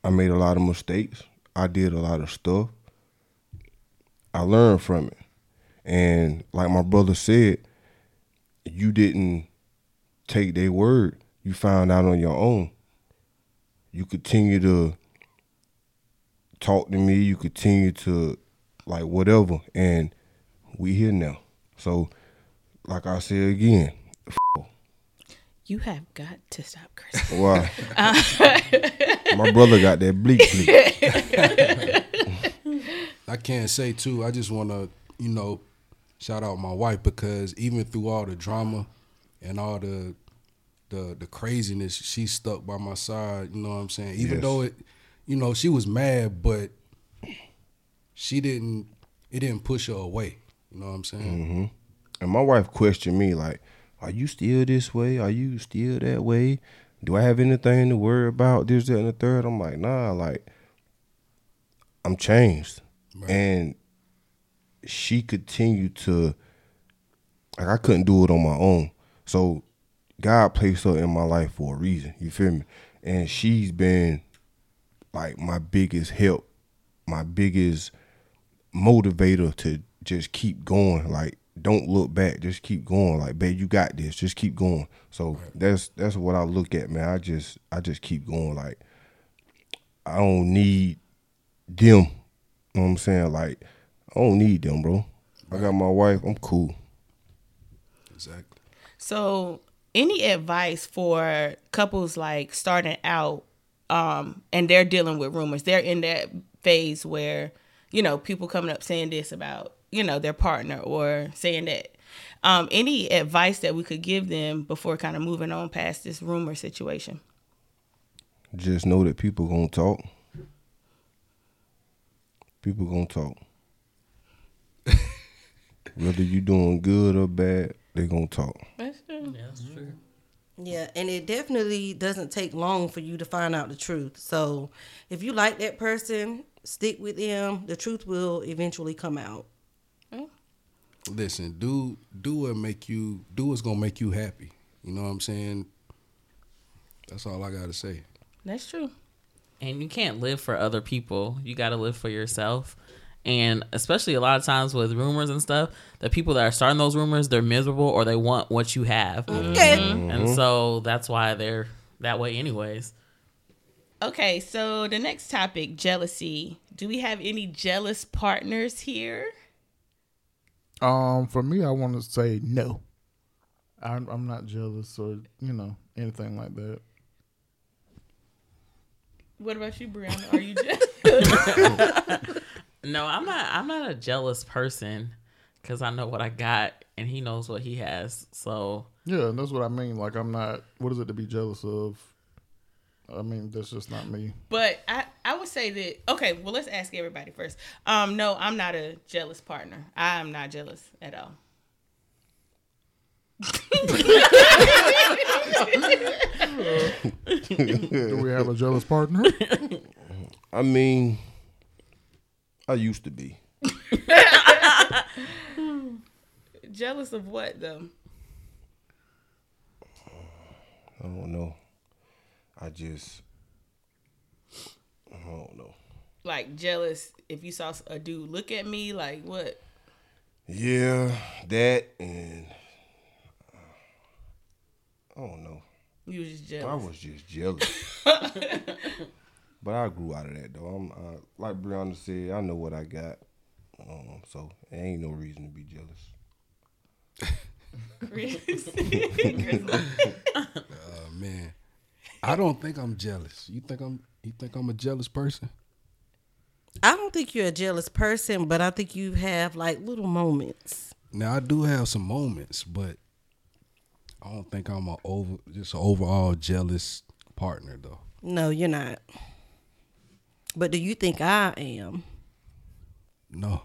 I 0.04 0.10
made 0.10 0.30
a 0.30 0.36
lot 0.36 0.56
of 0.56 0.62
mistakes. 0.62 1.22
I 1.54 1.66
did 1.66 1.92
a 1.92 1.98
lot 1.98 2.20
of 2.20 2.30
stuff. 2.30 2.68
I 4.34 4.40
learned 4.40 4.82
from 4.82 5.08
it. 5.08 5.18
And 5.84 6.44
like 6.52 6.70
my 6.70 6.82
brother 6.82 7.14
said, 7.14 7.58
you 8.64 8.92
didn't 8.92 9.48
take 10.26 10.54
their 10.54 10.72
word. 10.72 11.20
You 11.42 11.52
found 11.54 11.92
out 11.92 12.04
on 12.04 12.18
your 12.18 12.36
own. 12.36 12.70
You 13.90 14.06
continue 14.06 14.60
to 14.60 14.96
talk 16.60 16.90
to 16.90 16.96
me, 16.96 17.14
you 17.14 17.36
continue 17.36 17.92
to 17.92 18.38
like 18.86 19.04
whatever 19.04 19.58
and 19.74 20.14
we 20.78 20.94
here 20.94 21.12
now. 21.12 21.40
So 21.76 22.08
like 22.86 23.06
I 23.06 23.18
said 23.18 23.50
again, 23.50 23.92
You 25.66 25.78
have 25.78 26.12
got 26.14 26.38
to 26.50 26.62
stop 26.62 26.90
cursing. 26.96 27.40
Wow. 27.40 27.66
My 29.36 29.50
brother 29.52 29.80
got 29.80 30.00
that 30.00 30.20
bleak 30.22 30.40
bleak. 30.52 30.68
I 33.28 33.36
can't 33.36 33.70
say 33.70 33.92
too. 33.92 34.24
I 34.24 34.30
just 34.30 34.50
want 34.50 34.70
to, 34.70 34.88
you 35.18 35.28
know, 35.28 35.60
shout 36.18 36.42
out 36.42 36.56
my 36.56 36.72
wife 36.72 37.02
because 37.02 37.54
even 37.56 37.84
through 37.84 38.08
all 38.08 38.24
the 38.26 38.34
drama 38.36 38.86
and 39.40 39.58
all 39.58 39.78
the 39.78 40.14
the 40.90 41.16
the 41.18 41.26
craziness, 41.26 41.94
she 41.94 42.26
stuck 42.26 42.66
by 42.66 42.76
my 42.76 42.94
side. 42.94 43.54
You 43.54 43.62
know 43.62 43.70
what 43.70 43.76
I'm 43.76 43.88
saying? 43.88 44.16
Even 44.16 44.34
Yes. 44.34 44.42
though 44.42 44.62
it, 44.62 44.74
you 45.26 45.36
know, 45.36 45.54
she 45.54 45.68
was 45.68 45.86
mad, 45.86 46.42
but 46.42 46.70
she 48.14 48.40
didn't. 48.40 48.86
It 49.30 49.40
didn't 49.40 49.64
push 49.64 49.86
her 49.86 49.94
away. 49.94 50.38
You 50.72 50.80
know 50.80 50.86
what 50.86 50.92
I'm 50.92 51.04
saying? 51.04 51.22
Mm-hmm. 51.44 51.64
And 52.20 52.30
my 52.30 52.42
wife 52.42 52.68
questioned 52.70 53.18
me 53.18 53.34
like, 53.34 53.60
"Are 54.02 54.10
you 54.10 54.26
still 54.26 54.64
this 54.64 54.92
way? 54.92 55.18
Are 55.18 55.30
you 55.30 55.58
still 55.58 55.98
that 56.00 56.22
way? 56.22 56.60
Do 57.02 57.16
I 57.16 57.22
have 57.22 57.40
anything 57.40 57.88
to 57.88 57.96
worry 57.96 58.28
about? 58.28 58.66
This, 58.66 58.86
that, 58.86 58.98
and 58.98 59.08
the 59.08 59.12
third? 59.12 59.44
I'm 59.44 59.58
like, 59.58 59.78
"Nah, 59.78 60.10
like 60.12 60.46
I'm 62.04 62.16
changed." 62.16 62.82
And 63.28 63.74
she 64.84 65.22
continued 65.22 65.94
to 65.96 66.34
like 67.58 67.68
I 67.68 67.76
couldn't 67.76 68.04
do 68.04 68.24
it 68.24 68.30
on 68.30 68.42
my 68.42 68.56
own. 68.56 68.90
So 69.24 69.62
God 70.20 70.54
placed 70.54 70.84
her 70.84 70.98
in 70.98 71.10
my 71.10 71.24
life 71.24 71.52
for 71.52 71.74
a 71.74 71.78
reason. 71.78 72.14
You 72.18 72.30
feel 72.30 72.50
me? 72.50 72.64
And 73.02 73.28
she's 73.28 73.72
been 73.72 74.22
like 75.12 75.38
my 75.38 75.58
biggest 75.58 76.12
help, 76.12 76.48
my 77.06 77.22
biggest 77.22 77.90
motivator 78.74 79.54
to 79.56 79.82
just 80.02 80.32
keep 80.32 80.64
going. 80.64 81.10
Like, 81.10 81.38
don't 81.60 81.88
look 81.88 82.14
back. 82.14 82.40
Just 82.40 82.62
keep 82.62 82.84
going. 82.84 83.18
Like, 83.18 83.38
babe, 83.38 83.58
you 83.58 83.66
got 83.66 83.96
this. 83.96 84.14
Just 84.14 84.36
keep 84.36 84.54
going. 84.54 84.88
So 85.10 85.38
that's 85.54 85.88
that's 85.88 86.16
what 86.16 86.34
I 86.34 86.42
look 86.42 86.74
at, 86.74 86.90
man. 86.90 87.08
I 87.08 87.18
just 87.18 87.58
I 87.70 87.80
just 87.80 88.02
keep 88.02 88.26
going. 88.26 88.54
Like, 88.54 88.78
I 90.06 90.16
don't 90.16 90.52
need 90.52 90.98
them. 91.68 92.06
You 92.74 92.80
know 92.80 92.82
what 92.82 92.88
I'm 92.88 92.96
saying? 92.96 93.32
Like, 93.32 93.62
I 94.14 94.20
don't 94.20 94.38
need 94.38 94.62
them, 94.62 94.82
bro. 94.82 95.04
I 95.50 95.58
got 95.58 95.72
my 95.72 95.88
wife. 95.88 96.20
I'm 96.24 96.36
cool. 96.36 96.74
Exactly. 98.14 98.60
So, 98.96 99.60
any 99.94 100.24
advice 100.24 100.86
for 100.86 101.54
couples 101.70 102.16
like 102.16 102.54
starting 102.54 102.96
out 103.04 103.44
um 103.90 104.42
and 104.52 104.70
they're 104.70 104.86
dealing 104.86 105.18
with 105.18 105.34
rumors. 105.34 105.64
They're 105.64 105.78
in 105.78 106.00
that 106.00 106.30
phase 106.62 107.04
where, 107.04 107.52
you 107.90 108.02
know, 108.02 108.16
people 108.16 108.48
coming 108.48 108.70
up 108.70 108.82
saying 108.82 109.10
this 109.10 109.32
about, 109.32 109.74
you 109.92 110.02
know, 110.02 110.18
their 110.18 110.32
partner 110.32 110.78
or 110.78 111.28
saying 111.34 111.66
that. 111.66 111.88
Um 112.42 112.68
any 112.72 113.08
advice 113.12 113.60
that 113.60 113.76
we 113.76 113.84
could 113.84 114.02
give 114.02 114.28
them 114.28 114.62
before 114.62 114.96
kind 114.96 115.16
of 115.16 115.22
moving 115.22 115.52
on 115.52 115.68
past 115.68 116.02
this 116.02 116.20
rumor 116.20 116.56
situation? 116.56 117.20
Just 118.56 118.84
know 118.84 119.04
that 119.04 119.16
people 119.16 119.46
gonna 119.46 119.68
talk. 119.68 120.00
People 122.60 122.86
gonna 122.86 123.06
talk. 123.06 123.36
Whether 125.96 126.22
you 126.22 126.40
doing 126.40 126.80
good 126.80 127.16
or 127.16 127.26
bad, 127.26 127.74
they 127.94 128.06
gonna 128.06 128.26
talk. 128.26 128.56
That's 128.76 129.00
true. 129.02 129.34
Yeah, 129.34 129.42
that's 129.46 129.62
true. 129.62 129.92
Yeah, 130.58 130.90
and 130.94 131.08
it 131.08 131.26
definitely 131.26 131.94
doesn't 131.94 132.30
take 132.30 132.52
long 132.54 132.88
for 132.88 133.00
you 133.00 133.16
to 133.16 133.24
find 133.24 133.54
out 133.54 133.68
the 133.68 133.74
truth. 133.74 134.18
So 134.18 134.70
if 135.08 135.22
you 135.22 135.32
like 135.32 135.58
that 135.58 135.78
person, 135.78 136.44
stick 136.62 136.98
with 137.00 137.16
them. 137.16 137.64
The 137.66 137.76
truth 137.76 138.06
will 138.06 138.42
eventually 138.42 138.94
come 138.94 139.16
out. 139.18 139.46
Listen, 141.10 141.56
do 141.58 141.98
do 142.20 142.34
what 142.34 142.56
make 142.56 142.88
you 142.88 143.24
do 143.34 143.46
what's 143.46 143.60
gonna 143.60 143.80
make 143.80 144.00
you 144.00 144.10
happy. 144.12 144.52
You 144.84 144.92
know 144.92 145.02
what 145.02 145.08
I'm 145.08 145.20
saying? 145.20 145.66
That's 147.08 147.26
all 147.26 147.42
I 147.42 147.50
gotta 147.50 147.72
say. 147.72 148.02
That's 148.44 148.66
true. 148.68 148.90
and 149.62 149.80
you 149.80 149.88
can't 149.88 150.20
live 150.20 150.40
for 150.40 150.56
other 150.56 150.80
people. 150.80 151.38
You 151.44 151.54
got 151.54 151.70
to 151.70 151.76
live 151.76 151.96
for 151.96 152.08
yourself. 152.08 152.76
And 153.24 153.64
especially 153.72 154.14
a 154.14 154.20
lot 154.20 154.40
of 154.40 154.44
times 154.44 154.74
with 154.74 154.92
rumors 154.92 155.30
and 155.30 155.40
stuff, 155.40 155.70
the 156.00 156.10
people 156.10 156.34
that 156.34 156.44
are 156.44 156.50
starting 156.50 156.78
those 156.78 156.96
rumors, 156.96 157.28
they're 157.28 157.40
miserable 157.40 157.88
or 157.88 158.04
they 158.04 158.16
want 158.16 158.50
what 158.50 158.74
you 158.74 158.82
have. 158.82 159.28
Okay. 159.28 159.90
And 159.90 160.10
mm-hmm. 160.10 160.34
so 160.34 160.80
that's 160.80 161.08
why 161.08 161.34
they're 161.34 161.68
that 162.00 162.18
way 162.18 162.36
anyways. 162.36 162.92
Okay, 164.02 164.40
so 164.40 164.88
the 164.88 164.98
next 164.98 165.30
topic, 165.30 165.76
jealousy. 165.76 166.58
Do 166.74 166.88
we 166.88 166.98
have 166.98 167.20
any 167.22 167.46
jealous 167.46 168.04
partners 168.04 168.80
here? 168.80 169.26
Um, 170.82 171.26
for 171.28 171.42
me, 171.42 171.64
I 171.64 171.70
want 171.70 171.94
to 171.94 172.02
say 172.02 172.40
no. 172.42 172.82
I'm, 173.82 174.08
I'm 174.08 174.26
not 174.26 174.46
jealous 174.46 174.98
or 174.98 175.18
you 175.40 175.52
know 175.52 175.76
anything 175.96 176.36
like 176.36 176.54
that. 176.56 176.80
What 179.38 179.56
about 179.56 179.80
you, 179.80 179.88
Brianna? 179.88 180.32
Are 180.32 180.40
you 180.40 180.54
jealous? 180.54 182.28
No, 182.84 183.06
I'm 183.06 183.24
not 183.24 183.46
I'm 183.52 183.68
not 183.68 183.88
a 183.90 183.94
jealous 183.94 184.42
person 184.42 185.14
cuz 185.62 185.82
I 185.82 185.90
know 185.90 186.08
what 186.08 186.20
I 186.20 186.28
got 186.30 186.84
and 186.98 187.06
he 187.06 187.20
knows 187.20 187.48
what 187.48 187.62
he 187.62 187.76
has. 187.76 188.26
So, 188.32 188.86
Yeah, 189.04 189.30
that's 189.32 189.52
what 189.52 189.62
I 189.62 189.68
mean. 189.68 189.96
Like 189.96 190.16
I'm 190.16 190.32
not. 190.32 190.62
What 190.78 190.92
is 190.92 190.98
it 190.98 191.06
to 191.06 191.14
be 191.14 191.24
jealous 191.24 191.64
of? 191.64 191.96
I 193.08 193.22
mean, 193.22 193.50
that's 193.50 193.70
just 193.70 193.90
not 193.90 194.08
me. 194.08 194.32
but 194.48 194.82
I, 194.88 195.04
I 195.24 195.36
would 195.36 195.48
say 195.48 195.70
that 195.70 196.12
okay, 196.12 196.32
well 196.34 196.52
let's 196.54 196.68
ask 196.68 196.94
everybody 196.94 197.30
first. 197.30 197.58
Um, 197.86 198.16
no, 198.16 198.36
I'm 198.38 198.56
not 198.56 198.74
a 198.74 198.96
jealous 199.06 199.40
partner. 199.40 199.86
I 199.96 200.20
am 200.20 200.32
not 200.32 200.50
jealous 200.50 200.82
at 201.00 201.14
all. 201.14 201.32
Do 207.58 208.18
we 208.22 208.30
have 208.30 208.48
a 208.48 208.54
jealous 208.54 208.84
partner? 208.84 209.24
I 210.52 210.62
mean, 210.62 211.18
I 212.68 212.74
used 212.74 213.04
to 213.04 213.10
be. 213.10 213.38
Jealous 216.70 217.12
of 217.12 217.26
what 217.28 217.60
though? 217.60 217.82
I 221.00 221.02
don't 221.04 221.32
know. 221.32 221.54
I 222.62 222.70
just, 222.70 223.20
I 225.12 225.16
don't 225.26 225.56
know. 225.56 225.74
Like 226.22 226.54
jealous 226.54 227.10
if 227.28 227.42
you 227.42 227.50
saw 227.50 227.72
a 227.88 227.98
dude 227.98 228.30
look 228.30 228.52
at 228.52 228.64
me 228.64 228.92
like 228.92 229.24
what? 229.24 229.60
Yeah, 230.46 231.10
that 231.48 231.88
and 231.98 232.46
I 235.16 235.20
don't 235.20 235.42
know. 235.42 235.60
You 236.06 236.20
was 236.20 236.28
just 236.28 236.48
jealous. 236.48 236.66
I 236.66 236.74
was 236.86 236.96
just 236.98 237.26
jealous. 237.26 238.00
but 238.04 239.74
I 239.74 239.88
grew 239.88 240.14
out 240.14 240.26
of 240.26 240.34
that 240.34 240.54
though. 240.54 240.66
I'm 240.66 240.92
I, 240.92 241.16
like 241.38 241.60
Brianna 241.60 241.96
said. 241.96 242.30
I 242.30 242.40
know 242.42 242.54
what 242.54 242.72
I 242.72 242.84
got, 242.84 243.18
um, 243.80 244.22
so 244.28 244.52
there 244.70 244.84
ain't 244.84 245.02
no 245.02 245.08
reason 245.08 245.42
to 245.42 245.48
be 245.48 245.64
jealous. 245.64 246.10
Uh, 247.20 247.26
man, 251.18 251.52
I 252.22 252.36
don't 252.36 252.60
think 252.60 252.78
I'm 252.78 252.96
jealous. 252.96 253.48
You 253.52 253.60
think 253.60 253.80
I'm? 253.80 254.00
You 254.22 254.32
think 254.38 254.54
I'm 254.54 254.68
a 254.68 254.74
jealous 254.74 255.08
person? 255.08 255.48
I 256.82 256.96
don't 256.96 257.12
think 257.12 257.34
you're 257.34 257.46
a 257.48 257.52
jealous 257.52 257.88
person, 257.88 258.46
but 258.46 258.60
I 258.60 258.70
think 258.70 258.94
you 258.96 259.12
have 259.12 259.56
like 259.56 259.80
little 259.80 260.06
moments. 260.06 260.94
Now 261.12 261.34
I 261.34 261.40
do 261.40 261.64
have 261.64 261.88
some 261.88 262.02
moments, 262.02 262.64
but 262.64 262.96
I 264.22 264.30
don't 264.30 264.50
think 264.50 264.68
I'm 264.70 264.88
a 264.88 264.96
over 265.04 265.36
just 265.50 265.74
an 265.74 265.80
overall 265.80 266.34
jealous 266.34 267.02
partner 267.36 267.78
though. 267.80 267.98
No, 268.22 268.50
you're 268.50 268.68
not. 268.68 269.00
But 270.56 270.70
do 270.70 270.78
you 270.78 270.94
think 270.94 271.20
I 271.20 271.52
am? 271.56 272.04
No, 273.30 273.62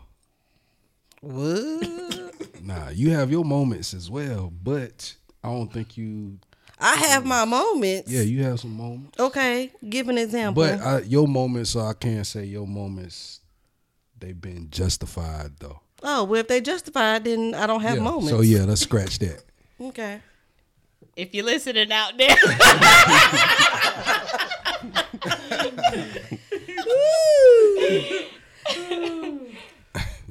What? 1.21 2.33
nah. 2.61 2.89
You 2.89 3.11
have 3.11 3.29
your 3.29 3.43
moments 3.45 3.93
as 3.93 4.09
well, 4.09 4.51
but 4.63 5.13
I 5.43 5.49
don't 5.49 5.71
think 5.71 5.97
you. 5.97 6.39
I 6.79 6.96
have 6.96 7.24
um, 7.24 7.29
my 7.29 7.46
moments. 7.46 8.12
Yeah, 8.12 8.22
you 8.22 8.43
have 8.43 8.60
some 8.60 8.75
moments, 8.77 9.19
Okay, 9.19 9.72
give 9.89 10.10
an 10.10 10.17
example. 10.17 10.63
but 10.63 10.79
I, 10.79 11.00
your 11.01 11.27
moments. 11.27 11.72
So 11.72 11.79
I 11.81 11.93
can't 11.93 12.25
say 12.25 12.46
your 12.46 12.67
moments. 12.67 13.41
They've 14.19 14.39
been 14.39 14.69
justified 14.69 15.51
though. 15.60 15.79
oh, 16.03 16.24
well, 16.24 16.39
if 16.41 16.48
they 16.48 16.62
justified, 16.62 17.24
then 17.25 17.53
I 17.55 17.65
don't 17.67 17.81
have 17.81 17.98
yeah. 17.98 18.03
moments. 18.03 18.29
So 18.29 18.41
yeah, 18.41 18.63
let's 18.65 18.81
scratch 18.81 19.19
that. 19.19 19.43
Okay. 19.79 20.22
if 21.15 21.34
you're 21.34 21.46
listening 21.46 21.91
out 21.91 22.17
there. 22.17 22.36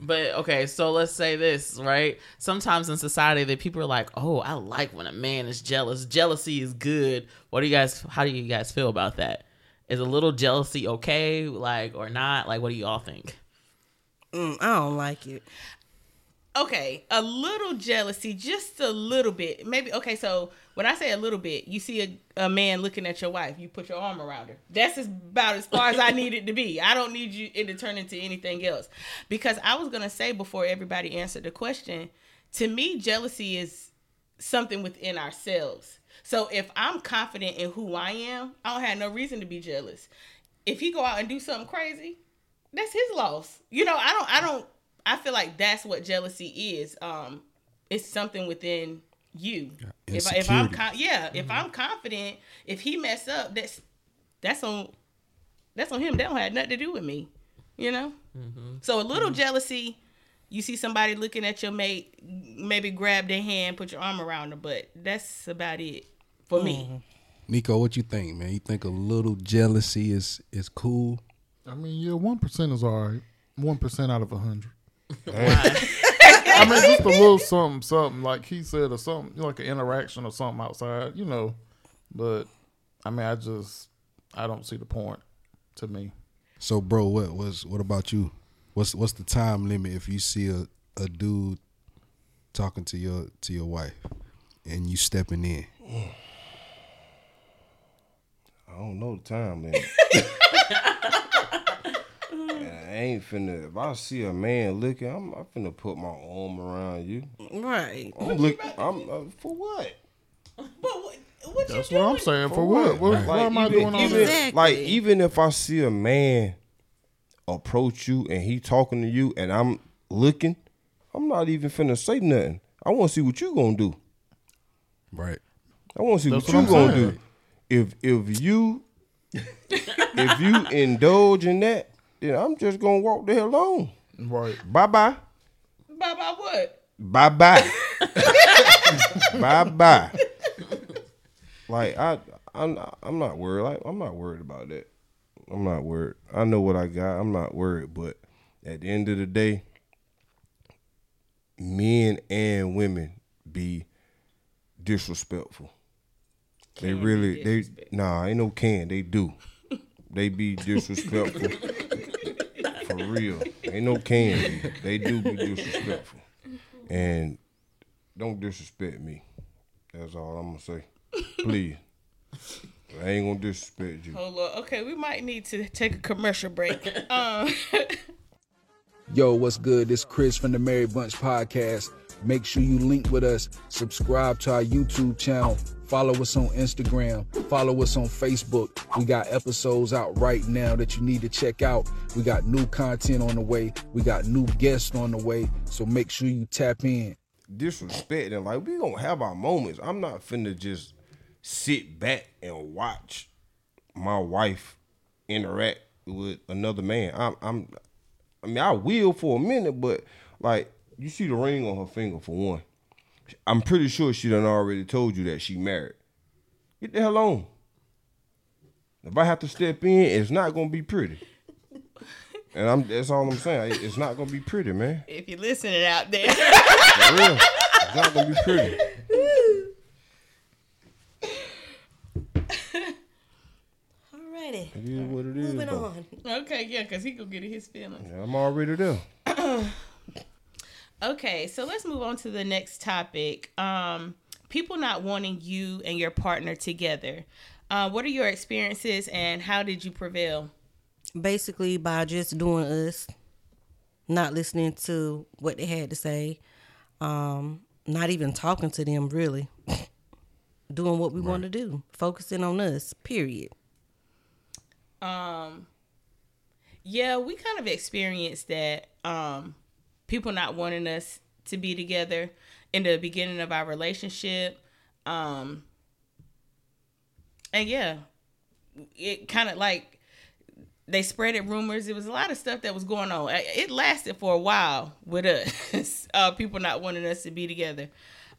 But 0.07 0.37
okay, 0.37 0.67
so 0.67 0.93
let's 0.93 1.13
say 1.13 1.35
this, 1.35 1.81
right? 1.83 2.19
Sometimes 2.39 2.89
in 2.89 2.97
society 2.97 3.43
that 3.45 3.59
people 3.59 3.83
are 3.83 3.87
like, 3.87 4.11
"Oh, 4.15 4.39
I 4.39 4.53
like 4.53 4.93
when 4.93 5.07
a 5.09 5.13
man 5.13 5.47
is 5.47 5.61
jealous. 5.61 6.05
Jealousy 6.05 6.63
is 6.63 6.73
good." 6.75 7.27
What 7.51 7.61
do 7.61 7.67
you 7.67 7.73
guys 7.75 8.03
how 8.09 8.25
do 8.25 8.31
you 8.31 8.49
guys 8.49 8.71
feel 8.71 8.89
about 8.89 9.17
that? 9.17 9.45
Is 9.89 10.01
a 10.01 10.05
little 10.05 10.33
jealousy 10.33 10.87
okay, 10.87 11.49
like 11.49 11.95
or 11.97 12.09
not? 12.09 12.47
Like 12.47 12.63
what 12.63 12.69
do 12.71 12.77
you 12.77 12.87
all 12.87 13.01
think? 13.01 13.37
Mm, 14.33 14.57
I 14.61 14.75
don't 14.77 14.97
like 14.97 15.27
it. 15.27 15.43
Okay, 16.63 17.05
a 17.11 17.23
little 17.23 17.75
jealousy, 17.75 18.35
just 18.35 18.81
a 18.81 18.91
little 18.91 19.33
bit. 19.33 19.67
Maybe 19.67 19.93
okay, 19.93 20.17
so 20.17 20.51
when 20.75 20.87
I 20.87 20.95
say 20.95 21.13
a 21.13 21.17
little 21.17 21.39
bit, 21.39 21.69
you 21.69 21.81
see 21.81 22.03
a, 22.37 22.45
a 22.45 22.49
man 22.49 22.83
looking 22.83 23.07
at 23.07 23.21
your 23.21 23.31
wife, 23.31 23.59
you 23.59 23.69
put 23.69 23.89
your 23.89 23.99
arm 23.99 24.21
around 24.21 24.49
her. 24.49 24.57
That's 24.71 24.99
as, 24.99 25.07
about 25.07 25.57
as 25.57 25.67
far 25.67 25.89
as 25.89 25.99
I 25.99 26.11
need 26.11 26.35
it 26.35 26.47
to 26.47 26.53
be. 26.53 26.81
I 26.81 26.95
don't 26.95 27.13
need 27.13 27.33
you 27.33 27.51
it 27.55 27.67
to 27.67 27.75
turn 27.75 27.99
into 27.99 28.17
anything 28.17 28.65
else. 28.65 28.89
Because 29.29 29.59
I 29.63 29.77
was 29.77 29.89
gonna 29.89 30.11
say 30.11 30.33
before 30.33 30.67
everybody 30.67 31.17
answered 31.19 31.45
the 31.45 31.51
question, 31.51 32.11
to 32.55 32.69
me, 32.69 32.99
jealousy 32.99 33.57
is 33.57 33.91
something 34.39 34.83
within 34.83 35.19
ourselves. 35.19 35.99
So 36.23 36.49
if 36.53 36.71
I'm 36.77 37.01
confident 37.01 37.57
in 37.57 37.73
who 37.73 37.95
I 37.95 38.11
am, 38.11 38.53
I 38.65 38.75
don't 38.75 38.85
have 38.85 38.99
no 38.99 39.09
reason 39.11 39.41
to 39.41 39.47
be 39.47 39.61
jealous. 39.61 40.09
If 40.65 40.81
he 40.81 40.93
go 40.93 41.05
out 41.05 41.19
and 41.19 41.29
do 41.29 41.39
something 41.39 41.69
crazy, 41.69 42.19
that's 42.73 42.93
his 42.93 43.17
loss. 43.17 43.61
You 43.71 43.85
know, 43.85 43.97
I 43.97 44.13
don't 44.13 44.35
I 44.35 44.41
don't 44.41 44.67
I 45.07 45.17
feel 45.17 45.33
like 45.33 45.57
that's 45.57 45.85
what 45.85 46.05
jealousy 46.05 46.49
is. 46.79 46.97
Um 47.01 47.43
it's 47.89 48.07
something 48.07 48.47
within 48.47 49.01
you. 49.35 49.71
if 50.07 50.27
I, 50.27 50.37
if 50.37 50.51
I'm 50.51 50.67
insecurity. 50.67 50.75
con- 50.75 50.93
yeah, 50.97 51.31
if 51.33 51.47
mm-hmm. 51.47 51.53
I'm 51.53 51.71
confident, 51.71 52.39
if 52.67 52.81
he 52.81 52.97
mess 52.97 53.29
up, 53.29 53.55
that's 53.55 53.81
that's 54.41 54.63
on 54.63 54.93
that's 55.75 55.93
on 55.93 56.01
him. 56.01 56.17
That 56.17 56.29
don't 56.29 56.37
have 56.37 56.53
nothing 56.53 56.71
to 56.71 56.77
do 56.77 56.93
with 56.93 57.05
me. 57.05 57.29
You 57.77 57.93
know? 57.93 58.13
Mm-hmm. 58.37 58.77
So 58.81 59.01
a 59.01 59.03
little 59.03 59.29
mm-hmm. 59.29 59.35
jealousy, 59.35 59.99
you 60.49 60.63
see 60.63 60.77
somebody 60.77 61.15
looking 61.15 61.45
at 61.45 61.63
your 61.63 61.73
mate, 61.73 62.19
maybe 62.23 62.91
grab 62.91 63.29
their 63.29 63.43
hand, 63.43 63.77
put 63.77 63.93
your 63.93 64.01
arm 64.01 64.21
around 64.21 64.51
her, 64.51 64.57
but 64.57 64.91
that's 64.95 65.47
about 65.49 65.81
it 65.81 66.07
for 66.49 66.63
me. 66.63 67.03
Nico, 67.49 67.79
what 67.79 67.97
you 67.97 68.03
think, 68.03 68.37
man? 68.37 68.53
You 68.53 68.59
think 68.59 68.85
a 68.85 68.89
little 68.89 69.37
jealousy 69.37 70.13
is 70.13 70.41
is 70.51 70.69
cool? 70.69 71.21
I 71.67 71.75
mean, 71.75 72.01
yeah, 72.01 72.13
one 72.13 72.39
percent 72.39 72.73
is 72.73 72.83
all 72.83 73.09
right. 73.09 73.23
One 73.57 73.77
percent 73.77 74.11
out 74.11 74.23
of 74.23 74.33
a 74.33 74.39
hundred. 74.39 74.73
Why? 75.25 75.77
I 76.59 76.65
mean, 76.69 76.81
just 76.81 77.01
a 77.01 77.09
little 77.09 77.39
something, 77.39 77.83
something 77.83 78.23
like 78.23 78.47
he 78.47 78.63
said, 78.63 78.91
or 78.91 78.99
something 78.99 79.41
like 79.41 79.61
an 79.61 79.67
interaction 79.67 80.25
or 80.25 80.33
something 80.33 80.65
outside, 80.65 81.17
you 81.17 81.25
know. 81.25 81.55
But 82.15 82.45
I 83.05 83.11
mean, 83.11 83.27
I 83.27 83.35
just 83.35 83.89
I 84.35 84.47
don't 84.47 84.67
see 84.67 84.77
the 84.77 84.87
point 84.87 85.21
to 85.77 85.87
me. 85.87 86.13
So, 86.59 86.81
bro, 86.81 87.07
what 87.07 87.33
was 87.33 87.67
what 87.67 87.81
about 87.81 88.13
you? 88.13 88.33
What's 88.75 88.95
what's 88.95 89.13
the 89.13 89.25
time 89.25 89.69
limit 89.69 89.93
if 89.93 90.09
you 90.09 90.19
see 90.19 90.49
a, 90.49 90.67
a 91.01 91.07
dude 91.07 91.59
talking 92.53 92.85
to 92.87 92.97
your 92.97 93.27
to 93.43 93.53
your 93.53 93.67
wife 93.67 93.95
and 94.65 94.89
you 94.89 94.97
stepping 94.97 95.45
in? 95.45 95.67
I 98.69 98.79
don't 98.79 98.99
know 98.99 99.17
the 99.17 99.23
time, 99.23 99.63
man. 99.63 99.75
And 102.97 103.05
I 103.05 103.09
ain't 103.13 103.23
finna. 103.23 103.69
If 103.69 103.77
I 103.77 103.93
see 103.93 104.25
a 104.25 104.33
man 104.33 104.81
looking, 104.81 105.09
I'm, 105.09 105.35
I'm 105.35 105.45
finna 105.55 105.77
put 105.77 105.97
my 105.99 106.09
arm 106.09 106.59
around 106.61 107.07
you. 107.07 107.25
Right. 107.53 108.13
I'm 108.19 108.29
look. 108.37 108.59
I'm 108.79 109.11
uh, 109.11 109.31
for 109.39 109.55
what? 109.55 109.95
But 110.57 110.67
what, 110.83 111.19
what 111.53 111.69
That's 111.69 111.91
you 111.91 111.99
what 111.99 112.07
I'm 112.07 112.19
saying. 112.19 112.49
For 112.51 112.65
what? 112.67 112.99
What, 112.99 113.13
Like, 113.13 113.27
why 113.29 113.39
am 113.41 113.59
I 113.59 113.67
even- 113.67 113.73
doing 113.81 113.95
all 113.95 114.01
even- 114.01 114.13
that? 114.17 114.23
Exactly. 114.23 114.53
Like 114.57 114.77
even 114.79 115.21
if 115.21 115.39
I 115.39 115.51
see 115.51 115.85
a 115.85 115.91
man 115.91 116.55
approach 117.47 118.09
you 118.09 118.27
and 118.31 118.43
he 118.43 118.59
talking 118.61 119.03
to 119.03 119.09
you 119.09 119.33
and 119.37 119.53
I'm 119.53 119.79
looking, 120.11 120.57
I'm 121.15 121.29
not 121.29 121.49
even 121.49 121.69
finna 121.71 121.99
say 121.99 122.21
nothing. 122.21 122.61
I 122.85 122.91
want 122.91 123.11
to 123.11 123.15
see 123.15 123.21
what 123.21 123.41
you 123.41 123.55
gonna 123.55 123.77
do. 123.77 123.95
Right. 125.13 125.39
I 125.99 126.03
want 126.03 126.23
to 126.23 126.25
see 126.25 126.31
That's 126.31 126.47
what, 126.47 126.55
what 126.55 126.71
you 126.71 126.77
I'm 126.79 126.87
gonna 126.87 126.93
saying. 126.97 127.11
do. 127.11 127.19
If 127.69 127.95
if 128.03 128.41
you 128.41 128.83
if 129.35 130.41
you 130.41 130.67
indulge 130.71 131.45
in 131.45 131.61
that, 131.61 131.91
then 132.21 132.35
I'm 132.35 132.57
just 132.57 132.79
gonna 132.79 133.01
walk 133.01 133.27
the 133.27 133.35
hell 133.35 133.55
on. 133.55 133.91
Right. 134.19 134.57
Bye 134.71 134.87
bye. 134.87 135.17
Bye 135.89 136.15
bye 136.15 136.35
what? 136.37 136.83
Bye 136.99 137.29
bye. 137.29 137.71
bye 139.41 139.65
bye. 139.65 140.11
Like 141.69 141.97
I, 141.99 142.19
I'm, 142.55 142.79
I'm 143.03 143.19
not 143.19 143.39
worried. 143.39 143.63
Like 143.63 143.83
I'm 143.85 143.99
not 143.99 144.15
worried 144.15 144.41
about 144.41 144.69
that. 144.69 144.89
I'm 145.51 145.65
not 145.65 145.85
worried. 145.85 146.15
I 146.35 146.45
know 146.45 146.61
what 146.61 146.77
I 146.77 146.87
got. 146.87 147.21
I'm 147.21 147.33
not 147.33 147.55
worried. 147.55 147.95
But 147.95 148.17
at 148.65 148.81
the 148.81 148.89
end 148.89 149.09
of 149.09 149.19
the 149.19 149.27
day, 149.27 149.63
men 151.59 152.19
and 152.29 152.75
women 152.75 153.21
be 153.51 153.87
disrespectful. 154.83 155.71
They 156.81 156.89
Can 156.89 156.99
be 156.99 157.05
really, 157.05 157.43
they 157.43 157.65
nah, 157.91 158.27
ain't 158.27 158.39
no 158.39 158.51
can. 158.51 158.89
They 158.89 159.03
do. 159.03 159.33
They 160.17 160.31
be 160.31 160.57
disrespectful. 160.57 161.51
For 162.87 162.97
real. 162.97 163.39
Ain't 163.65 163.85
no 163.85 163.97
can 163.99 164.39
be. 164.39 164.73
They 164.83 164.97
do 164.97 165.21
be 165.21 165.37
disrespectful. 165.37 166.21
And 166.89 167.37
don't 168.17 168.41
disrespect 168.41 168.99
me. 168.99 169.23
That's 169.93 170.15
all 170.15 170.39
I'm 170.39 170.47
gonna 170.47 170.61
say. 170.61 170.85
Please. 171.41 171.77
I 173.03 173.11
ain't 173.11 173.27
gonna 173.27 173.39
disrespect 173.41 174.07
you. 174.07 174.15
Oh 174.17 174.31
Lord. 174.31 174.53
Okay, 174.61 174.83
we 174.83 174.95
might 174.95 175.23
need 175.23 175.45
to 175.47 175.69
take 175.69 175.97
a 175.97 175.99
commercial 175.99 176.49
break. 176.49 176.81
um, 177.11 177.51
Yo, 179.13 179.35
what's 179.35 179.59
good? 179.59 179.89
This 179.89 180.03
Chris 180.03 180.39
from 180.39 180.53
the 180.53 180.59
Mary 180.59 180.87
Bunch 180.87 181.15
Podcast. 181.15 181.91
Make 182.23 182.45
sure 182.45 182.63
you 182.63 182.79
link 182.79 183.11
with 183.11 183.25
us, 183.25 183.49
subscribe 183.69 184.39
to 184.41 184.53
our 184.55 184.63
YouTube 184.63 185.19
channel, 185.19 185.57
follow 185.85 186.13
us 186.15 186.37
on 186.37 186.49
Instagram, 186.49 187.27
follow 187.49 187.83
us 187.83 187.97
on 187.97 188.05
Facebook. 188.05 188.71
We 188.97 189.05
got 189.05 189.27
episodes 189.31 189.93
out 189.93 190.19
right 190.19 190.47
now 190.49 190.77
that 190.77 190.97
you 190.97 191.03
need 191.03 191.21
to 191.23 191.29
check 191.29 191.63
out. 191.63 191.91
We 192.17 192.23
got 192.23 192.47
new 192.47 192.67
content 192.67 193.23
on 193.23 193.35
the 193.35 193.41
way, 193.41 193.73
we 193.93 194.03
got 194.03 194.27
new 194.27 194.47
guests 194.59 194.95
on 194.95 195.13
the 195.13 195.19
way, 195.19 195.51
so 195.65 195.87
make 195.87 196.11
sure 196.11 196.29
you 196.29 196.47
tap 196.47 196.85
in. 196.85 197.17
Disrespect 197.55 198.33
and 198.33 198.45
Like 198.45 198.67
we 198.67 198.77
gonna 198.79 199.01
have 199.01 199.23
our 199.23 199.35
moments. 199.35 199.79
I'm 199.83 200.01
not 200.01 200.21
finna 200.21 200.59
just 200.59 200.95
sit 201.43 202.01
back 202.01 202.29
and 202.43 202.75
watch 202.75 203.31
my 203.95 204.19
wife 204.19 204.77
interact 205.29 205.79
with 206.07 206.39
another 206.49 206.83
man. 206.83 207.13
I'm, 207.15 207.37
I'm 207.41 207.69
I 208.43 208.47
mean, 208.49 208.59
I 208.59 208.73
will 208.73 209.13
for 209.13 209.37
a 209.37 209.41
minute, 209.41 209.81
but 209.81 210.05
like 210.41 210.73
you 210.99 211.09
see 211.09 211.27
the 211.27 211.35
ring 211.35 211.67
on 211.67 211.77
her 211.77 211.87
finger 211.87 212.19
for 212.21 212.35
one. 212.35 212.63
I'm 213.47 213.61
pretty 213.63 213.89
sure 213.89 214.13
she 214.13 214.29
done 214.29 214.45
already 214.45 214.85
told 214.85 215.17
you 215.17 215.25
that 215.25 215.41
she 215.41 215.57
married. 215.57 215.95
Get 216.81 216.93
the 216.93 217.01
hell 217.01 217.19
on. 217.19 217.47
If 219.05 219.17
I 219.17 219.25
have 219.25 219.39
to 219.41 219.49
step 219.49 219.85
in, 219.85 220.01
it's 220.01 220.31
not 220.31 220.55
gonna 220.55 220.69
be 220.69 220.83
pretty. 220.83 221.19
And 222.55 222.69
I'm 222.71 222.89
that's 222.89 223.11
all 223.11 223.29
I'm 223.29 223.37
saying. 223.37 223.77
It's 223.83 223.97
not 223.97 224.17
gonna 224.17 224.31
be 224.31 224.41
pretty, 224.41 224.73
man. 224.73 225.05
if 225.07 225.29
you're 225.29 225.39
listening 225.39 225.85
out 225.85 226.11
there, 226.11 226.33
For 226.33 227.15
real. 227.15 227.39
It's 227.39 227.95
not 227.95 228.15
gonna 228.15 228.29
be 228.29 228.37
pretty. 228.45 228.79
Alrighty. 234.15 234.75
It 234.75 234.89
is 234.89 235.01
what 235.09 235.27
it 235.27 235.37
is. 235.37 235.53
Moving 235.53 235.67
though. 235.67 235.93
on. 236.25 236.43
okay, 236.43 236.65
yeah, 236.65 236.83
because 236.83 237.03
he 237.03 237.13
gonna 237.13 237.29
get 237.31 237.45
in 237.45 237.53
his 237.53 237.67
feelings. 237.67 238.09
Yeah, 238.11 238.23
I'm 238.23 238.35
already 238.35 238.75
there. 238.75 238.99
Okay, 241.03 241.47
so 241.47 241.65
let's 241.65 241.85
move 241.85 242.03
on 242.03 242.17
to 242.17 242.31
the 242.31 242.45
next 242.45 242.81
topic. 242.81 243.53
Um, 243.59 244.15
people 244.49 244.79
not 244.79 245.03
wanting 245.03 245.41
you 245.43 245.83
and 245.85 245.99
your 245.99 246.11
partner 246.11 246.55
together. 246.55 247.27
Uh, 247.71 247.91
what 247.91 248.05
are 248.05 248.09
your 248.09 248.27
experiences 248.27 249.09
and 249.09 249.43
how 249.43 249.63
did 249.63 249.85
you 249.85 249.91
prevail? 249.91 250.51
Basically, 251.19 251.77
by 251.77 252.07
just 252.07 252.39
doing 252.39 252.65
us, 252.65 253.07
not 254.09 254.33
listening 254.33 254.73
to 254.85 255.27
what 255.39 255.59
they 255.59 255.67
had 255.67 255.91
to 255.91 255.97
say, 255.97 256.41
um, 257.01 257.61
not 257.87 258.09
even 258.09 258.33
talking 258.33 258.71
to 258.71 258.85
them 258.85 259.09
really, 259.11 259.49
doing 260.73 260.99
what 260.99 261.13
we 261.13 261.21
want 261.21 261.43
to 261.43 261.49
do, 261.51 261.83
focusing 261.93 262.43
on 262.43 262.59
us. 262.61 262.95
Period. 263.03 263.53
Um, 265.03 265.67
yeah, 266.85 267.19
we 267.19 267.35
kind 267.35 267.59
of 267.59 267.67
experienced 267.67 268.49
that. 268.49 268.87
Um, 269.05 269.55
people 270.07 270.33
not 270.33 270.55
wanting 270.55 270.87
us 270.87 271.21
to 271.47 271.57
be 271.57 271.75
together 271.75 272.31
in 272.73 272.83
the 272.83 272.97
beginning 272.97 273.41
of 273.41 273.53
our 273.53 273.65
relationship. 273.65 274.59
Um, 275.05 275.65
and 277.53 277.69
yeah, 277.69 277.99
it 278.97 279.29
kind 279.29 279.49
of 279.49 279.57
like 279.57 279.99
they 280.89 281.01
spreaded 281.01 281.49
rumors. 281.49 281.89
It 281.89 281.95
was 281.95 282.07
a 282.07 282.13
lot 282.13 282.31
of 282.31 282.37
stuff 282.37 282.63
that 282.63 282.75
was 282.75 282.85
going 282.85 283.11
on. 283.11 283.31
It 283.33 283.71
lasted 283.71 284.17
for 284.17 284.35
a 284.35 284.39
while 284.39 284.95
with 285.05 285.27
us. 285.27 286.09
uh, 286.15 286.33
people 286.33 286.61
not 286.61 286.81
wanting 286.81 287.07
us 287.07 287.23
to 287.23 287.31
be 287.31 287.47
together. 287.47 287.89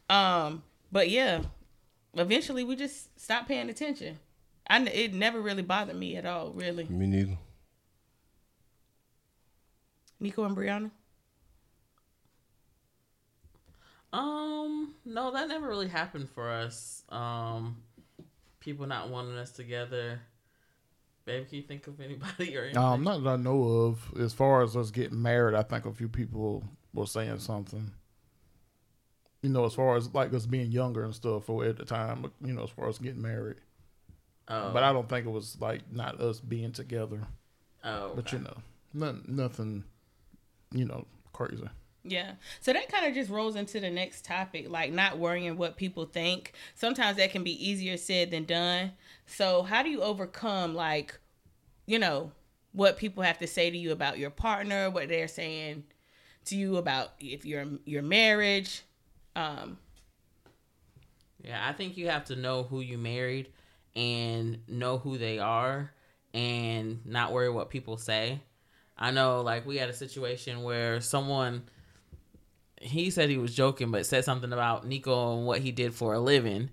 Um, 0.08 0.62
but 0.90 1.10
yeah, 1.10 1.42
eventually 2.14 2.64
we 2.64 2.76
just 2.76 3.18
stopped 3.20 3.48
paying 3.48 3.68
attention. 3.68 4.18
I 4.68 4.82
it 4.84 5.14
never 5.14 5.40
really 5.40 5.62
bothered 5.62 5.96
me 5.96 6.16
at 6.16 6.26
all, 6.26 6.52
really. 6.52 6.84
Me 6.84 7.06
neither. 7.06 7.38
Nico 10.20 10.44
and 10.44 10.56
Brianna. 10.56 10.90
Um, 14.12 14.94
no, 15.04 15.30
that 15.32 15.48
never 15.48 15.68
really 15.68 15.88
happened 15.88 16.28
for 16.30 16.50
us. 16.50 17.02
Um, 17.10 17.76
people 18.60 18.86
not 18.86 19.10
wanting 19.10 19.36
us 19.36 19.50
together. 19.50 20.20
Babe, 21.24 21.46
can 21.46 21.56
you 21.56 21.62
think 21.62 21.86
of 21.86 22.00
anybody 22.00 22.56
or 22.56 22.62
anything? 22.64 22.82
Um, 22.82 23.04
not 23.04 23.22
that 23.22 23.30
I 23.30 23.36
know 23.36 23.62
of. 23.62 24.14
As 24.18 24.32
far 24.32 24.62
as 24.62 24.76
us 24.76 24.90
getting 24.90 25.20
married, 25.20 25.54
I 25.54 25.62
think 25.62 25.84
a 25.84 25.92
few 25.92 26.08
people 26.08 26.64
were 26.94 27.06
saying 27.06 27.38
something. 27.40 27.90
You 29.42 29.50
know, 29.50 29.66
as 29.66 29.74
far 29.74 29.96
as 29.96 30.12
like 30.14 30.32
us 30.32 30.46
being 30.46 30.72
younger 30.72 31.04
and 31.04 31.14
stuff, 31.14 31.48
or 31.50 31.64
at 31.64 31.76
the 31.76 31.84
time, 31.84 32.30
you 32.42 32.54
know, 32.54 32.64
as 32.64 32.70
far 32.70 32.88
as 32.88 32.98
getting 32.98 33.22
married. 33.22 33.56
oh, 34.48 34.72
But 34.72 34.82
I 34.82 34.92
don't 34.92 35.08
think 35.08 35.26
it 35.26 35.30
was 35.30 35.58
like 35.60 35.82
not 35.92 36.18
us 36.20 36.40
being 36.40 36.72
together. 36.72 37.20
oh, 37.84 38.12
But 38.16 38.32
you 38.32 38.38
know, 38.40 38.56
nothing, 38.94 39.24
nothing, 39.28 39.84
you 40.72 40.86
know, 40.86 41.06
crazy. 41.32 41.68
Yeah. 42.08 42.32
So 42.60 42.72
that 42.72 42.88
kind 42.90 43.06
of 43.06 43.14
just 43.14 43.30
rolls 43.30 43.56
into 43.56 43.80
the 43.80 43.90
next 43.90 44.24
topic, 44.24 44.70
like 44.70 44.92
not 44.92 45.18
worrying 45.18 45.56
what 45.56 45.76
people 45.76 46.06
think. 46.06 46.52
Sometimes 46.74 47.16
that 47.18 47.30
can 47.32 47.44
be 47.44 47.68
easier 47.68 47.96
said 47.96 48.30
than 48.30 48.44
done. 48.44 48.92
So 49.26 49.62
how 49.62 49.82
do 49.82 49.90
you 49.90 50.02
overcome 50.02 50.74
like, 50.74 51.18
you 51.86 51.98
know, 51.98 52.32
what 52.72 52.96
people 52.96 53.22
have 53.22 53.38
to 53.38 53.46
say 53.46 53.70
to 53.70 53.76
you 53.76 53.92
about 53.92 54.18
your 54.18 54.30
partner, 54.30 54.90
what 54.90 55.08
they're 55.08 55.28
saying 55.28 55.84
to 56.46 56.56
you 56.56 56.76
about 56.76 57.12
if 57.20 57.44
your 57.44 57.66
your 57.84 58.02
marriage? 58.02 58.82
Um, 59.36 59.78
Yeah, 61.42 61.66
I 61.66 61.72
think 61.72 61.96
you 61.96 62.08
have 62.08 62.24
to 62.26 62.36
know 62.36 62.64
who 62.64 62.80
you 62.80 62.98
married 62.98 63.52
and 63.94 64.62
know 64.68 64.98
who 64.98 65.18
they 65.18 65.38
are 65.38 65.92
and 66.34 67.04
not 67.06 67.32
worry 67.32 67.50
what 67.50 67.70
people 67.70 67.96
say. 67.96 68.40
I 68.96 69.10
know 69.12 69.40
like 69.42 69.66
we 69.66 69.76
had 69.76 69.88
a 69.88 69.92
situation 69.94 70.62
where 70.62 71.00
someone 71.00 71.64
he 72.80 73.10
said 73.10 73.28
he 73.28 73.38
was 73.38 73.54
joking 73.54 73.90
but 73.90 74.06
said 74.06 74.24
something 74.24 74.52
about 74.52 74.86
Nico 74.86 75.36
and 75.36 75.46
what 75.46 75.60
he 75.60 75.72
did 75.72 75.94
for 75.94 76.14
a 76.14 76.18
living 76.20 76.70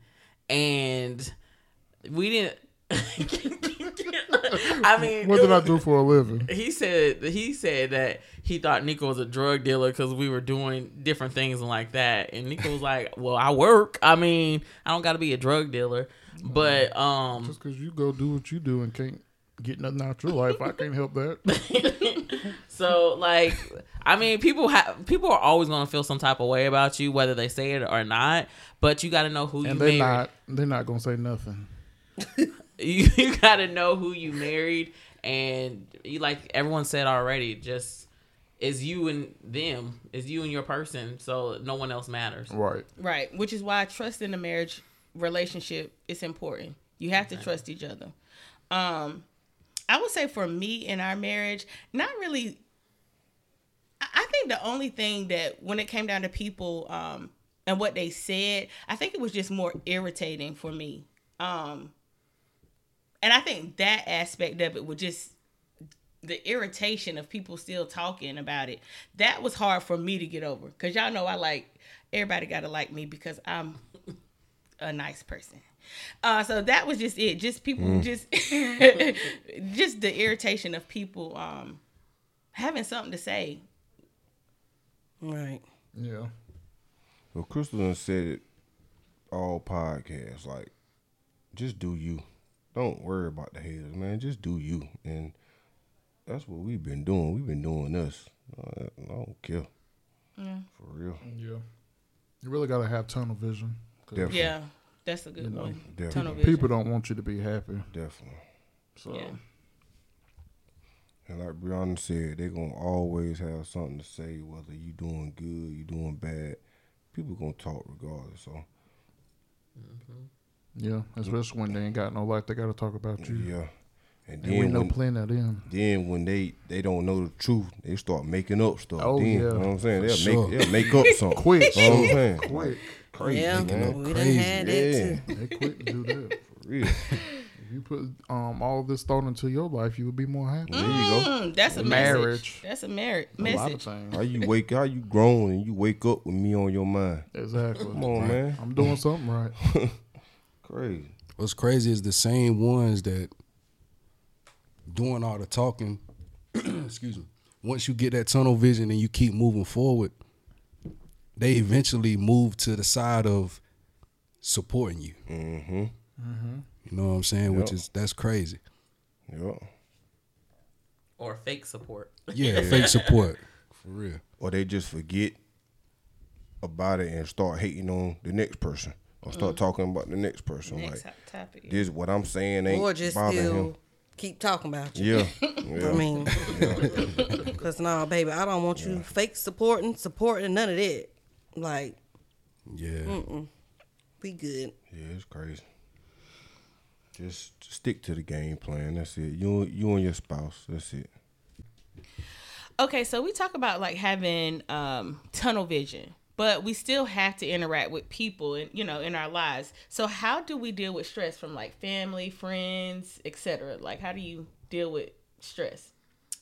and 0.50 1.34
we 2.10 2.30
didn't 2.30 2.58
I 4.84 4.98
mean 5.02 5.28
What 5.28 5.41
did 5.41 5.52
I 5.52 5.60
do 5.62 5.80
for 5.80 5.98
a 5.98 6.04
living? 6.04 6.48
he 6.50 6.72
said 6.72 7.24
he 7.24 7.54
said 7.54 7.89
that 7.91 8.22
he 8.44 8.60
thought 8.60 8.86
Nico 8.86 9.08
was 9.08 9.18
a 9.18 9.26
drug 9.26 9.63
dealer 9.63 9.89
because 9.89 10.13
we 10.13 10.30
were 10.30 10.41
doing 10.41 10.91
different 11.02 11.34
things 11.34 11.60
and 11.62 11.68
like 11.68 11.94
that. 11.94 12.32
And 12.34 12.48
Nico 12.48 12.72
was 12.72 12.82
like, 12.84 13.13
"Well, 13.18 13.36
I 13.36 13.50
work. 13.52 13.98
I 14.04 14.15
mean, 14.15 14.62
I 14.86 14.91
don't 14.91 15.02
got 15.02 15.13
to 15.13 15.20
be 15.20 15.34
a 15.34 15.38
drug 15.38 15.72
dealer." 15.72 16.08
But 16.44 16.96
um, 16.96 17.46
Just 17.46 17.60
because 17.60 17.80
you 17.80 17.89
go 17.89 18.12
do 18.12 18.34
what 18.34 18.52
you 18.52 18.60
do 18.60 18.84
and 18.84 18.94
can't 18.94 19.20
get 19.62 19.80
nothing 19.80 20.02
out 20.02 20.22
your 20.24 20.32
life, 20.34 20.62
I 20.62 20.72
can't 20.72 20.94
help 20.94 21.13
that. 21.13 21.39
so 22.68 23.15
like, 23.18 23.58
I 24.06 24.15
mean, 24.15 24.39
people 24.39 24.68
have 24.68 25.06
people 25.06 25.32
are 25.32 25.39
always 25.39 25.70
gonna 25.70 25.86
feel 25.88 26.04
some 26.04 26.20
type 26.20 26.39
of 26.39 26.48
way 26.48 26.65
about 26.65 27.00
you, 27.00 27.12
whether 27.12 27.34
they 27.34 27.48
say 27.48 27.74
it 27.74 27.84
or 27.84 28.04
not. 28.04 28.48
But 28.82 29.04
you 29.04 29.10
got 29.10 29.24
to 29.24 29.30
know 29.30 29.48
who 29.48 29.65
And 29.65 29.74
you 29.74 29.80
they're 29.80 29.88
married. 29.88 30.00
not, 30.00 30.30
they're 30.48 30.65
not 30.65 30.86
gonna 30.86 31.00
say 31.00 31.15
nothing. 31.15 31.68
you, 32.38 33.08
you 33.18 33.38
got 33.38 33.58
to 33.58 33.68
know 33.68 33.96
who 33.96 34.12
you 34.13 34.32
married, 34.32 34.94
and 35.24 35.88
you 36.04 36.20
like 36.20 36.52
everyone 36.54 36.86
said 36.86 37.08
already, 37.08 37.56
just. 37.56 38.04
It's 38.58 38.82
you 38.82 39.10
and 39.10 39.36
them. 39.44 40.00
It's 40.13 40.28
you 40.28 40.41
and 40.44 40.50
your 40.52 40.63
person. 40.63 41.20
So 41.20 41.60
no 41.62 41.76
one 41.76 41.91
else 41.91 42.08
matters. 42.08 42.50
Right. 42.50 42.86
right. 42.98 43.38
Which 43.38 43.52
is 43.52 43.62
why 43.62 43.84
trust 43.84 44.22
in 44.22 44.34
a 44.34 44.38
marriage 44.38 44.82
relationship 45.13 45.91
is 46.08 46.24
important. 46.24 46.76
You 46.98 47.10
have 47.10 47.28
to 47.28 47.36
trust 47.36 47.68
each 47.68 47.84
other. 47.84 48.13
Um, 48.72 49.26
I 49.88 50.00
would 50.02 50.12
say 50.12 50.28
for 50.28 50.48
me 50.48 50.86
in 50.88 51.00
our 51.00 51.15
marriage, 51.15 51.65
not 51.93 52.10
really. 52.19 52.60
I 54.02 54.26
think 54.32 54.50
the 54.50 54.63
only 54.63 54.89
thing 54.89 55.30
that 55.30 55.63
when 55.63 55.80
it 55.80 55.86
came 55.88 56.06
down 56.06 56.24
to 56.24 56.30
people 56.30 56.86
um, 56.89 57.30
and 57.65 57.80
what 57.80 57.95
they 57.95 58.10
said, 58.10 58.67
I 58.88 58.95
think 58.95 59.13
it 59.13 59.21
was 59.21 59.32
just 59.32 59.50
more 59.50 59.74
irritating 59.86 60.56
for 60.56 60.71
me. 60.71 61.06
Um, 61.39 61.91
and 63.21 63.34
I 63.34 63.39
think 63.39 63.78
that 63.78 64.04
aspect 64.08 64.62
of 64.62 64.76
it 64.76 64.86
was 64.86 64.98
just 64.98 65.32
the 66.21 66.48
irritation 66.50 67.17
of 67.17 67.30
people 67.30 67.58
still 67.58 67.86
talking 67.86 68.38
about 68.38 68.69
it. 68.69 68.80
That 69.15 69.41
was 69.41 69.54
hard 69.54 69.84
for 69.84 69.98
me 69.98 70.17
to 70.19 70.28
get 70.28 70.43
over 70.43 70.67
because 70.67 70.95
y'all 70.95 71.12
know 71.12 71.26
I 71.26 71.36
like 71.36 71.74
everybody 72.12 72.45
got 72.45 72.62
to 72.62 72.69
like 72.69 72.91
me 72.91 73.06
because 73.06 73.39
I'm 73.45 73.76
a 74.80 74.91
nice 74.91 75.24
person. 75.24 75.62
Uh, 76.24 76.43
so 76.43 76.62
that 76.62 76.88
was 76.88 76.98
just 76.98 77.17
it. 77.17 77.36
Just 77.36 77.63
people, 77.63 78.02
just 78.02 78.32
just 79.74 80.02
the 80.02 80.13
irritation 80.19 80.76
of 80.76 80.88
people 80.88 81.36
um, 81.38 81.80
having 82.52 82.84
something 82.84 83.12
to 83.12 83.17
say. 83.17 83.60
Right. 85.21 85.62
Yeah. 85.93 86.28
Well, 87.34 87.45
Crystal 87.45 87.93
said 87.95 88.26
it 88.26 88.41
all 89.32 89.60
podcasts. 89.60 90.45
Like, 90.45 90.69
just 91.54 91.80
do 91.80 91.95
you. 91.95 92.21
Don't 92.74 93.02
worry 93.02 93.28
about 93.28 93.54
the 93.54 93.62
haters, 93.62 93.95
man. 93.95 94.19
Just 94.19 94.41
do 94.41 94.58
you. 94.58 94.88
And 95.04 95.34
that's 96.28 96.48
what 96.48 96.60
we've 96.60 96.84
been 96.84 97.04
doing. 97.04 97.34
We've 97.34 97.48
been 97.48 97.62
doing 97.62 97.95
us. 97.95 98.26
I 98.58 98.84
I 98.84 99.08
don't 99.08 99.36
care. 99.41 99.67
Yeah. 100.38 100.58
For 100.78 100.86
real. 100.93 101.17
Yeah. 101.38 101.58
You 102.41 102.50
really 102.50 102.67
got 102.67 102.80
to 102.80 102.88
have 102.88 103.08
tunnel 103.08 103.36
vision. 103.36 103.76
Definitely. 104.10 104.39
Yeah, 104.39 104.62
that's 105.06 105.28
a 105.28 105.32
good 105.32 105.54
know, 105.54 105.63
one. 105.63 105.74
definitely. 105.96 106.12
Tunnel 106.13 106.34
vision. 106.34 106.54
People 106.54 106.68
don't 106.68 106.91
want 106.91 107.10
you 107.10 107.15
to 107.15 107.22
be 107.22 107.39
happy. 107.39 107.82
Definitely. 107.94 108.38
So, 108.98 109.13
Yeah. 109.13 109.32
And 111.28 111.39
like 111.39 111.60
Brianna 111.60 111.98
said, 111.98 112.38
they're 112.38 112.50
gonna 112.50 112.76
always 112.76 113.39
have 113.39 113.65
something 113.65 113.98
to 113.98 114.06
say, 114.06 114.41
whether 114.41 114.74
you 114.74 114.94
doing 114.94 115.34
good, 115.36 115.46
you 115.46 115.84
doing 115.84 116.15
bad. 116.15 116.58
People 117.13 117.36
gonna 117.36 117.54
talk 117.54 117.84
regardless. 117.88 118.41
So 118.41 118.52
mm-hmm. 119.80 120.24
yeah. 120.76 121.02
Especially 121.15 121.60
when 121.60 121.74
they 121.74 121.82
ain't 121.82 121.96
got 121.96 122.13
no 122.13 122.26
life, 122.26 122.46
they 122.46 122.54
got 122.54 122.68
to 122.68 122.74
talk 122.74 122.94
about 122.94 123.28
you. 123.28 123.38
yeah. 123.38 123.68
And 124.28 124.44
And 124.44 124.54
we 124.54 124.62
then 124.62 124.74
know 124.74 124.80
when, 124.80 124.90
plenty 124.90 125.20
of 125.20 125.28
them. 125.28 125.62
then 125.72 126.08
when 126.08 126.26
they 126.26 126.56
they 126.68 126.82
don't 126.82 127.06
know 127.06 127.26
the 127.26 127.32
truth, 127.38 127.68
they 127.84 127.96
start 127.96 128.26
making 128.26 128.60
up 128.62 128.80
stuff. 128.80 129.02
Oh, 129.04 129.20
then, 129.20 129.28
yeah. 129.28 129.34
You 129.40 129.44
know 129.50 129.58
what 129.60 129.68
I'm 129.68 129.80
saying? 129.80 130.02
They'll 130.08 130.16
sure. 130.16 130.48
make 130.48 130.60
they'll 130.60 130.72
make 130.72 130.94
up 130.96 131.06
something. 131.18 131.38
Quick. 131.38 131.76
You 131.76 131.82
know 131.84 131.90
what 131.90 132.00
I'm 132.00 132.08
saying? 132.08 132.38
Quick. 132.40 132.78
Crazy, 133.12 133.42
yeah, 133.42 133.62
man. 133.64 133.98
we 134.00 134.04
done 134.04 134.14
Crazy. 134.14 134.38
had 134.38 134.68
that 134.68 134.74
Yeah. 134.74 135.16
too. 135.36 135.36
They 135.48 135.56
quick 135.56 135.86
to 135.86 135.94
do 135.94 136.04
that. 136.04 136.40
For 136.64 136.68
real. 136.70 136.88
If 136.88 137.72
you 137.74 137.82
put 137.82 138.00
um 138.30 138.62
all 138.64 138.84
this 138.84 139.04
thought 139.04 139.26
into 139.26 139.48
your 139.48 139.70
life, 139.70 139.98
you 140.00 140.06
would 140.08 140.16
be 140.16 140.26
more 140.26 140.50
happy. 140.50 140.72
There 140.74 140.82
you 140.82 140.88
go. 140.88 141.22
Mm, 141.26 141.56
that's 141.56 141.78
a 141.78 141.84
Marriage. 141.84 142.24
message. 142.26 142.62
That's 142.64 142.84
a 142.84 142.88
marriage 142.88 143.28
A 143.38 143.42
lot 143.42 143.48
of 143.48 143.62
message. 143.62 143.84
things. 143.86 144.16
How 144.16 144.22
you 144.22 144.48
wake 144.48 144.72
how 144.72 144.84
you 144.84 145.02
grown 145.02 145.52
and 145.52 145.66
you 145.66 145.74
wake 145.76 146.04
up 146.06 146.26
with 146.26 146.36
me 146.36 146.56
on 146.56 146.74
your 146.74 146.86
mind. 146.86 147.24
Exactly. 147.36 147.86
Come 147.86 148.04
on, 148.04 148.28
man. 148.28 148.58
I'm 148.60 148.74
doing 148.74 148.96
something 148.98 149.28
right. 149.30 149.52
Crazy. 150.64 151.06
What's 151.38 151.54
crazy 151.54 151.92
is 151.92 152.02
the 152.02 152.12
same 152.12 152.60
ones 152.60 153.02
that 153.04 153.30
doing 154.91 155.24
all 155.24 155.38
the 155.38 155.45
talking. 155.45 156.00
excuse 156.54 157.17
me. 157.17 157.26
Once 157.63 157.88
you 157.88 157.93
get 157.93 158.12
that 158.13 158.28
tunnel 158.28 158.56
vision 158.56 158.91
and 158.91 159.00
you 159.00 159.10
keep 159.10 159.34
moving 159.34 159.65
forward, 159.65 160.12
they 161.36 161.54
eventually 161.54 162.15
move 162.15 162.56
to 162.58 162.76
the 162.76 162.84
side 162.84 163.26
of 163.26 163.60
supporting 164.39 165.02
you. 165.02 165.13
Mm-hmm. 165.30 165.86
You 166.84 166.98
know 166.98 167.08
what 167.08 167.13
I'm 167.15 167.24
saying? 167.24 167.56
Which 167.56 167.74
is 167.74 167.89
that's 167.89 168.13
crazy. 168.13 168.60
Yeah. 169.32 169.54
Or 171.17 171.39
fake 171.43 171.65
support. 171.65 172.12
Yeah, 172.34 172.62
fake 172.69 172.88
support 172.88 173.39
for 173.74 173.89
real. 173.89 174.19
Or 174.39 174.52
they 174.52 174.65
just 174.65 174.89
forget 174.89 175.34
about 176.62 177.00
it 177.00 177.12
and 177.12 177.28
start 177.28 177.60
hating 177.60 177.89
on 177.89 178.17
the 178.24 178.32
next 178.34 178.60
person. 178.60 178.93
Or 179.21 179.34
start 179.34 179.58
talking 179.58 179.89
about 179.89 180.08
the 180.08 180.15
next 180.15 180.41
person. 180.41 180.78
Next 180.78 181.04
like 181.04 181.26
to- 181.26 181.32
topic. 181.32 181.71
this 181.71 181.89
what 181.89 182.10
I'm 182.12 182.26
saying 182.26 182.67
ain't 182.67 182.80
Or 182.82 182.93
just 182.93 183.15
bothering 183.15 183.43
still 183.43 183.65
him. 183.69 183.76
Keep 184.17 184.39
talking 184.39 184.73
about 184.73 184.97
you. 184.97 185.17
Yeah. 185.17 185.28
yeah. 185.65 185.89
I 185.89 185.93
mean, 185.93 186.23
because 187.45 187.80
nah, 187.80 188.06
baby, 188.06 188.32
I 188.32 188.45
don't 188.45 188.63
want 188.63 188.86
you 188.86 188.99
fake 189.01 189.36
supporting, 189.36 189.95
supporting 189.95 190.54
none 190.54 190.69
of 190.69 190.78
that. 190.78 191.08
Like, 191.56 191.95
Yeah. 192.75 193.01
we 194.21 194.34
good. 194.34 194.73
Yeah, 194.91 195.15
it's 195.15 195.25
crazy. 195.25 195.62
Just 197.17 197.63
stick 197.63 198.01
to 198.04 198.15
the 198.15 198.21
game 198.23 198.58
plan. 198.58 198.95
That's 198.95 199.17
it. 199.17 199.34
You 199.36 199.63
you 199.63 199.93
and 199.93 200.04
your 200.04 200.13
spouse. 200.13 200.65
That's 200.67 200.93
it. 200.93 201.10
Okay, 202.78 203.06
so 203.06 203.21
we 203.21 203.32
talk 203.32 203.54
about 203.54 203.80
like 203.80 203.95
having 203.95 204.62
um, 204.67 205.21
tunnel 205.32 205.65
vision, 205.65 206.13
but 206.38 206.63
we 206.63 206.74
still 206.74 207.06
have 207.06 207.38
to 207.38 207.48
interact 207.48 207.91
with 207.91 208.10
people, 208.10 208.56
and 208.56 208.69
you 208.74 208.84
know, 208.84 209.02
in 209.02 209.15
our 209.15 209.30
lives. 209.30 209.74
So 209.89 210.08
how 210.08 210.41
do 210.41 210.58
we 210.58 210.71
deal 210.71 210.93
with 210.93 211.08
stress 211.08 211.38
from 211.38 211.54
like 211.54 211.80
family, 211.80 212.30
friends, 212.30 213.19
etc.? 213.26 213.78
Like, 213.78 214.00
how 214.00 214.12
do 214.12 214.19
you 214.19 214.48
deal 214.69 214.91
with 214.91 215.10
stress? 215.39 215.91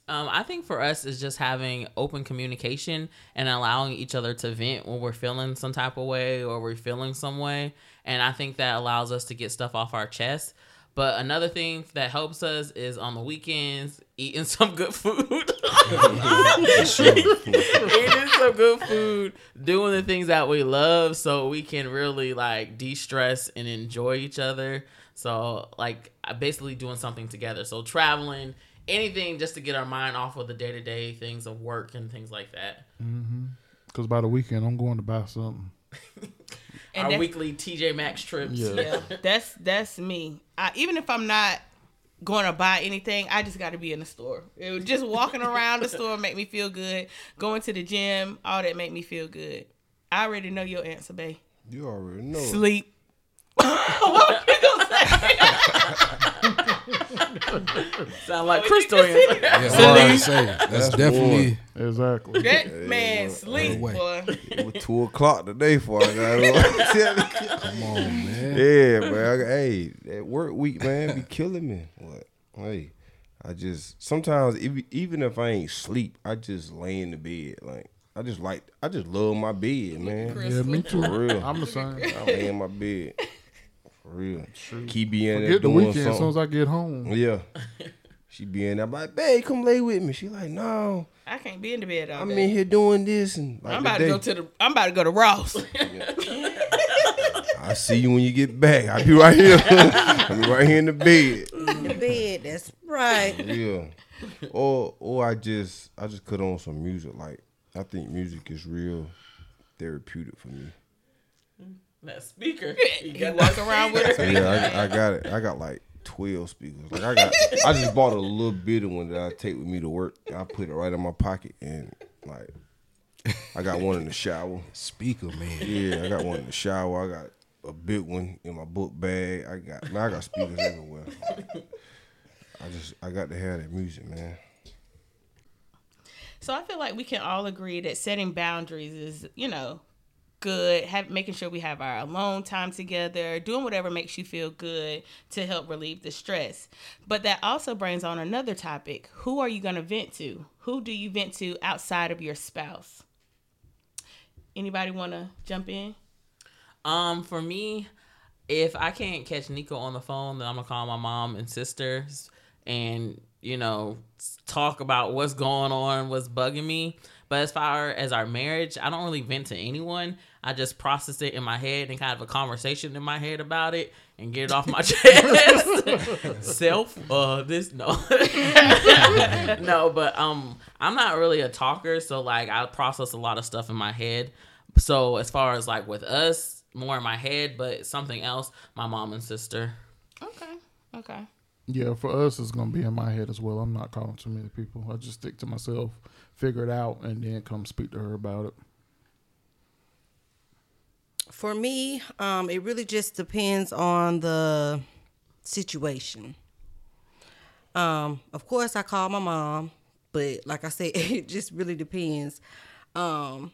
Um, 0.10 0.28
I 0.30 0.44
think 0.44 0.66
for 0.66 0.82
us 0.82 1.06
is 1.06 1.22
just 1.22 1.38
having 1.38 1.88
open 1.96 2.26
communication 2.26 3.08
and 3.36 3.48
allowing 3.48 3.94
each 3.94 4.16
other 4.16 4.34
to 4.34 4.52
vent 4.52 4.86
when 4.86 5.00
we're 5.00 5.14
feeling 5.14 5.56
some 5.56 5.72
type 5.72 5.96
of 5.96 6.06
way 6.06 6.44
or 6.44 6.60
we're 6.60 6.76
feeling 6.76 7.14
some 7.14 7.40
way. 7.40 7.74
And 8.04 8.22
I 8.22 8.34
think 8.34 8.58
that 8.58 8.76
allows 8.76 9.14
us 9.14 9.24
to 9.26 9.34
get 9.34 9.52
stuff 9.54 9.76
off 9.76 9.94
our 9.94 10.08
chest. 10.08 10.56
But 10.96 11.20
another 11.20 11.50
thing 11.50 11.86
that 11.94 12.12
helps 12.12 12.44
us 12.44 12.70
is 12.72 12.98
on 12.98 13.16
the 13.16 13.22
weekends 13.22 14.00
eating 14.18 14.44
some 14.46 14.76
good 14.76 14.94
food. 14.94 15.28
eating 15.32 16.86
some 16.86 18.52
good 18.54 18.80
food, 18.82 19.34
doing 19.62 19.94
the 19.94 20.04
things 20.04 20.28
that 20.28 20.48
we 20.48 20.64
love 20.64 21.18
so 21.18 21.50
we 21.50 21.64
can 21.64 21.88
really 21.88 22.34
like 22.34 22.78
de-stress 22.78 23.50
and 23.50 23.68
enjoy 23.68 24.16
each 24.16 24.38
other. 24.40 24.86
So 25.16 25.70
like 25.78 26.12
basically 26.40 26.76
doing 26.76 26.96
something 26.96 27.28
together. 27.28 27.66
So 27.66 27.82
traveling, 27.82 28.54
anything 28.88 29.40
just 29.40 29.56
to 29.56 29.62
get 29.62 29.76
our 29.76 29.86
mind 29.86 30.16
off 30.16 30.38
of 30.38 30.48
the 30.48 30.54
day-to-day 30.54 31.14
things 31.14 31.48
of 31.48 31.62
work 31.62 31.96
and 31.96 32.12
things 32.12 32.32
like 32.32 32.52
that. 32.52 32.86
Mm-hmm. 33.02 33.46
Because 33.88 34.08
by 34.08 34.22
the 34.22 34.28
weekend, 34.28 34.66
I'm 34.66 34.78
going 34.78 34.98
to 34.98 35.04
buy 35.04 35.26
something. 35.26 35.72
And 36.96 37.14
our 37.14 37.20
weekly 37.20 37.54
TJ 37.54 37.96
Maxx 37.96 38.22
trips. 38.24 38.54
Yeah. 38.54 38.74
Yeah, 38.74 39.00
that's 39.22 39.54
that's 39.54 39.98
me. 39.98 40.42
I, 40.58 40.72
even 40.76 40.98
if 40.98 41.10
I'm 41.10 41.28
not 41.28 41.60
going 42.24 42.46
to 42.46 42.54
buy 42.54 42.80
anything, 42.82 43.28
I 43.30 43.44
just 43.44 43.58
got 43.58 43.72
to 43.72 43.78
be 43.78 43.94
in 43.94 44.00
the 44.00 44.06
store. 44.06 44.44
It 44.58 44.72
was 44.72 44.84
just 44.86 45.06
walking 45.06 45.42
around 45.44 45.82
the 45.84 45.90
store 45.90 46.18
make 46.18 46.36
me 46.36 46.46
feel 46.46 46.70
good. 46.70 47.08
Going 47.38 47.62
to 47.64 47.74
the 47.74 47.84
gym, 47.84 48.40
all 48.46 48.62
that 48.62 48.76
make 48.76 48.92
me 48.92 49.02
feel 49.02 49.28
good. 49.28 49.66
I 50.12 50.26
already 50.26 50.52
know 50.52 50.62
your 50.62 50.86
answer, 50.86 51.14
babe. 51.14 51.38
You 51.70 51.88
already 51.88 52.24
know. 52.24 52.40
Sleep. 52.40 52.94
what 53.56 54.48
you 54.48 54.56
gonna 54.62 54.86
say? 56.68 56.73
Sound 58.26 58.48
like 58.48 58.64
oh, 58.64 58.68
Crystal. 58.68 59.00
answer. 59.00 59.40
Yeah, 59.42 59.58
I 59.58 59.64
was 59.64 59.74
about 59.74 59.96
to 59.96 60.20
say 60.20 60.46
that's, 60.46 60.72
That's 60.72 60.90
definitely 60.90 61.58
Exactly. 61.76 62.42
That 62.44 62.74
man 62.88 63.30
sleep, 63.30 63.80
boy. 63.80 64.24
It 64.28 64.66
was 64.66 64.84
two 64.84 65.04
o'clock 65.04 65.46
today 65.46 65.78
for 65.80 66.04
I 66.04 66.14
got 66.14 66.44
on. 66.44 67.20
come 67.60 67.84
on, 67.84 68.26
man. 68.26 68.58
Yeah, 68.58 69.00
man. 69.00 69.42
I 69.42 69.46
hey, 69.46 69.94
that 70.06 70.26
work 70.26 70.54
week, 70.54 70.84
man, 70.84 71.16
be 71.16 71.24
killing 71.24 71.68
me. 71.68 71.88
What? 71.98 72.28
Hey, 72.56 72.92
I 73.44 73.54
just 73.54 74.02
sometimes 74.02 74.56
if, 74.56 74.84
even 74.92 75.24
if 75.24 75.40
I 75.40 75.50
ain't 75.50 75.72
sleep, 75.72 76.18
I 76.24 76.36
just 76.36 76.72
lay 76.72 77.02
in 77.02 77.12
the 77.12 77.18
bed. 77.18 77.56
Like 77.64 77.90
I 78.16 78.22
just 78.22 78.40
like 78.40 78.64
I 78.84 78.90
just 78.90 79.08
love 79.08 79.36
my 79.36 79.52
bed, 79.52 80.00
man. 80.00 80.38
Yeah, 80.40 80.62
me 80.62 80.84
too. 80.84 81.02
For 81.02 81.20
real. 81.20 81.44
I'm 81.44 81.60
the 81.60 81.66
same. 81.66 81.98
I 82.04 82.24
lay 82.26 82.48
in 82.48 82.58
my 82.58 82.68
bed. 82.68 83.16
For 84.04 84.10
real. 84.10 84.46
Keep 84.88 85.12
being 85.12 85.28
there 85.28 85.48
Forget 85.48 85.62
the 85.62 85.68
doing 85.68 85.76
weekend 85.88 85.98
as 85.98 86.18
soon 86.18 86.28
as 86.28 86.36
something. 86.36 86.42
I 86.42 86.46
get 86.46 86.68
home. 86.68 87.08
Yeah. 87.14 87.40
She 88.34 88.46
be 88.46 88.66
in 88.66 88.78
there, 88.78 88.86
I'm 88.88 88.92
like, 88.92 89.16
babe, 89.16 89.44
come 89.44 89.64
lay 89.64 89.80
with 89.80 90.02
me. 90.02 90.12
She 90.12 90.28
like, 90.28 90.50
no, 90.50 91.06
I 91.28 91.38
can't 91.38 91.62
be 91.62 91.76
in 91.76 91.82
the 91.82 91.86
bed 91.86 92.10
all 92.10 92.24
I'm 92.24 92.30
day. 92.30 92.46
in 92.46 92.50
here 92.50 92.66
doing 92.66 93.06
this 93.06 93.38
and 93.38 93.62
like 93.62 93.76
I'm 93.76 93.82
about 93.82 94.00
to 94.00 94.06
today, 94.06 94.10
go 94.12 94.18
to 94.18 94.34
the. 94.34 94.48
I'm 94.60 94.72
about 94.72 94.86
to 94.86 94.92
go 94.92 95.04
to 95.04 95.12
Ross. 95.12 95.56
I 97.60 97.74
see 97.76 97.98
you 97.98 98.10
when 98.10 98.22
you 98.22 98.32
get 98.32 98.60
back. 98.60 98.90
I'll 98.90 99.06
be 99.06 99.14
right 99.14 99.38
here. 99.38 99.62
I'll 99.70 100.42
be 100.42 100.50
right 100.50 100.68
here 100.68 100.80
in 100.80 100.86
the 100.86 100.94
bed. 100.94 101.48
In 101.54 101.84
the 101.84 101.94
bed, 101.94 102.42
that's 102.42 102.72
right. 102.88 103.36
Yeah. 103.46 103.86
Or 104.50 104.96
or 105.00 105.28
I 105.30 105.36
just 105.36 105.92
I 105.96 106.08
just 106.08 106.26
cut 106.26 106.42
on 106.42 106.58
some 106.58 106.82
music. 106.84 107.12
Like 107.14 107.40
I 107.76 107.84
think 107.84 108.10
music 108.10 108.50
is 108.50 108.66
real 108.66 109.06
therapeutic 109.78 110.40
for 110.40 110.48
me. 110.48 110.72
Mm. 111.62 111.76
That 112.04 112.24
speaker. 112.24 112.76
You 113.02 113.12
you 113.12 113.18
got 113.18 113.36
walk 113.36 113.58
around 113.58 113.94
with 113.94 114.20
a 114.20 114.32
Yeah, 114.32 114.72
I, 114.76 114.84
I 114.84 114.88
got 114.88 115.14
it. 115.14 115.28
I 115.28 115.40
got 115.40 115.58
like 115.58 115.82
twelve 116.04 116.50
speakers. 116.50 116.92
Like 116.92 117.04
I 117.04 117.16
got 117.16 117.34
I 117.66 117.74
just 117.74 117.96
bought 117.96 118.14
a 118.14 118.20
little 118.20 118.52
bit 118.52 118.84
of 118.84 118.92
one 118.92 119.10
that 119.10 119.22
I 119.22 119.30
take 119.30 119.58
with 119.58 119.68
me 119.68 119.80
to 119.80 119.90
work. 119.90 120.16
I 120.36 120.44
put 120.44 120.68
it 120.70 120.74
right 120.74 120.92
in 120.92 121.00
my 121.00 121.12
pocket 121.12 121.56
and 121.62 121.94
like 122.26 122.50
I 123.56 123.62
got 123.62 123.80
one 123.80 123.98
in 123.98 124.06
the 124.06 124.14
shower. 124.14 124.60
Speaker, 124.74 125.28
man. 125.28 125.60
Yeah, 125.62 126.04
I 126.04 126.10
got 126.10 126.26
one 126.26 126.40
in 126.40 126.46
the 126.46 126.52
shower. 126.52 127.06
I 127.06 127.22
got 127.22 127.32
a 127.70 127.74
big 127.74 128.02
one 128.02 128.38
in 128.44 128.56
my 128.56 128.66
book 128.66 128.92
bag. 128.94 129.46
I 129.46 129.58
got 129.58 129.92
man, 129.92 130.04
I 130.04 130.10
got 130.10 130.24
speakers 130.26 130.60
everywhere. 130.60 131.06
I 132.64 132.70
just 132.70 132.96
I 133.02 133.10
got 133.12 133.30
to 133.30 133.38
have 133.38 133.62
that 133.62 133.72
music, 133.72 134.06
man. 134.10 134.38
So 136.42 136.54
I 136.54 136.64
feel 136.64 136.78
like 136.78 136.98
we 136.98 137.06
can 137.06 137.22
all 137.22 137.46
agree 137.46 137.80
that 137.82 137.98
setting 137.98 138.34
boundaries 138.34 138.94
is, 138.94 139.26
you 139.36 139.48
know, 139.48 139.80
good. 140.44 140.84
Have 140.84 141.10
making 141.10 141.34
sure 141.36 141.50
we 141.50 141.62
have 141.62 141.80
our 141.82 142.00
alone 142.00 142.44
time 142.44 142.72
together, 142.72 143.40
doing 143.40 143.64
whatever 143.64 143.90
makes 143.90 144.18
you 144.18 144.26
feel 144.26 144.50
good 144.50 145.02
to 145.32 145.46
help 145.46 145.70
relieve 145.70 146.04
the 146.04 146.12
stress. 146.12 146.68
But 147.08 147.24
that 147.24 147.40
also 147.42 147.74
brings 147.74 148.04
on 148.04 148.20
another 148.20 148.54
topic. 148.54 149.10
Who 149.14 149.40
are 149.40 149.48
you 149.48 149.62
going 149.62 149.76
to 149.76 149.82
vent 149.82 150.12
to? 150.16 150.46
Who 150.60 150.82
do 150.82 150.92
you 150.92 151.10
vent 151.10 151.34
to 151.36 151.56
outside 151.62 152.12
of 152.12 152.22
your 152.22 152.36
spouse? 152.36 153.04
Anybody 154.54 154.92
want 154.92 155.14
to 155.14 155.30
jump 155.46 155.70
in? 155.70 155.96
Um, 156.84 157.24
for 157.24 157.42
me, 157.42 157.88
if 158.50 158.76
I 158.76 158.92
can't 158.92 159.26
catch 159.26 159.50
Nico 159.50 159.78
on 159.78 159.94
the 159.94 160.02
phone, 160.02 160.40
then 160.40 160.48
I'm 160.48 160.56
gonna 160.56 160.68
call 160.68 160.86
my 160.86 160.98
mom 160.98 161.38
and 161.38 161.50
sisters 161.50 162.30
and 162.68 163.20
you 163.42 163.58
know 163.58 163.98
talk 164.46 164.82
about 164.82 165.14
what's 165.14 165.34
going 165.34 165.72
on, 165.72 166.10
what's 166.10 166.28
bugging 166.28 166.66
me. 166.66 166.98
But 167.30 167.40
as 167.40 167.52
far 167.52 167.90
as 167.90 168.12
our 168.12 168.26
marriage, 168.26 168.78
I 168.80 168.90
don't 168.90 169.06
really 169.06 169.22
vent 169.22 169.48
to 169.48 169.58
anyone. 169.58 170.18
I 170.44 170.54
just 170.54 170.78
process 170.78 171.22
it 171.22 171.34
in 171.34 171.44
my 171.44 171.58
head 171.58 171.90
and 171.90 171.98
kind 171.98 172.14
of 172.14 172.22
a 172.22 172.26
conversation 172.26 172.96
in 172.96 173.04
my 173.04 173.18
head 173.18 173.40
about 173.40 173.74
it 173.74 173.94
and 174.18 174.34
get 174.34 174.46
it 174.46 174.52
off 174.52 174.68
my 174.68 174.82
chest. 174.84 176.42
Self, 176.42 176.98
uh, 177.10 177.44
this 177.44 177.72
no, 177.72 177.88
no, 179.62 179.90
but 179.90 180.18
um, 180.20 180.58
I'm 180.80 180.96
not 180.96 181.18
really 181.18 181.42
a 181.42 181.50
talker, 181.50 182.00
so 182.00 182.22
like 182.22 182.50
I 182.50 182.66
process 182.66 183.14
a 183.14 183.18
lot 183.18 183.38
of 183.38 183.46
stuff 183.46 183.70
in 183.70 183.76
my 183.76 183.92
head. 183.92 184.32
So 184.78 185.18
as 185.18 185.30
far 185.30 185.54
as 185.54 185.68
like 185.68 185.88
with 185.88 186.04
us, 186.04 186.64
more 186.74 186.98
in 186.98 187.04
my 187.04 187.16
head, 187.16 187.58
but 187.58 187.86
something 187.86 188.22
else, 188.22 188.52
my 188.76 188.88
mom 188.88 189.14
and 189.14 189.24
sister. 189.24 189.72
Okay. 190.22 190.54
Okay. 190.96 191.28
Yeah, 191.66 191.94
for 191.94 192.12
us, 192.26 192.40
it's 192.40 192.52
gonna 192.52 192.72
be 192.72 192.82
in 192.82 192.94
my 192.94 193.12
head 193.12 193.30
as 193.30 193.40
well. 193.40 193.60
I'm 193.60 193.72
not 193.72 193.92
calling 193.92 194.16
too 194.16 194.30
many 194.30 194.50
people. 194.50 194.86
I 194.92 194.98
just 194.98 195.22
stick 195.22 195.38
to 195.38 195.46
myself, 195.46 195.92
figure 196.36 196.64
it 196.64 196.70
out, 196.70 197.00
and 197.04 197.24
then 197.24 197.42
come 197.42 197.66
speak 197.66 197.92
to 197.92 198.00
her 198.00 198.14
about 198.14 198.48
it. 198.48 198.54
For 201.34 201.56
me, 201.56 202.00
um, 202.20 202.50
it 202.52 202.62
really 202.62 202.86
just 202.86 203.16
depends 203.16 203.74
on 203.74 204.20
the 204.20 204.80
situation. 205.42 206.36
Um, 207.74 208.22
of 208.32 208.48
course, 208.48 208.76
I 208.76 208.84
call 208.84 209.10
my 209.10 209.20
mom, 209.20 209.72
but 210.12 210.46
like 210.46 210.64
I 210.64 210.70
said, 210.70 210.92
it 210.96 211.28
just 211.28 211.52
really 211.52 211.74
depends. 211.74 212.40
Um, 212.96 213.52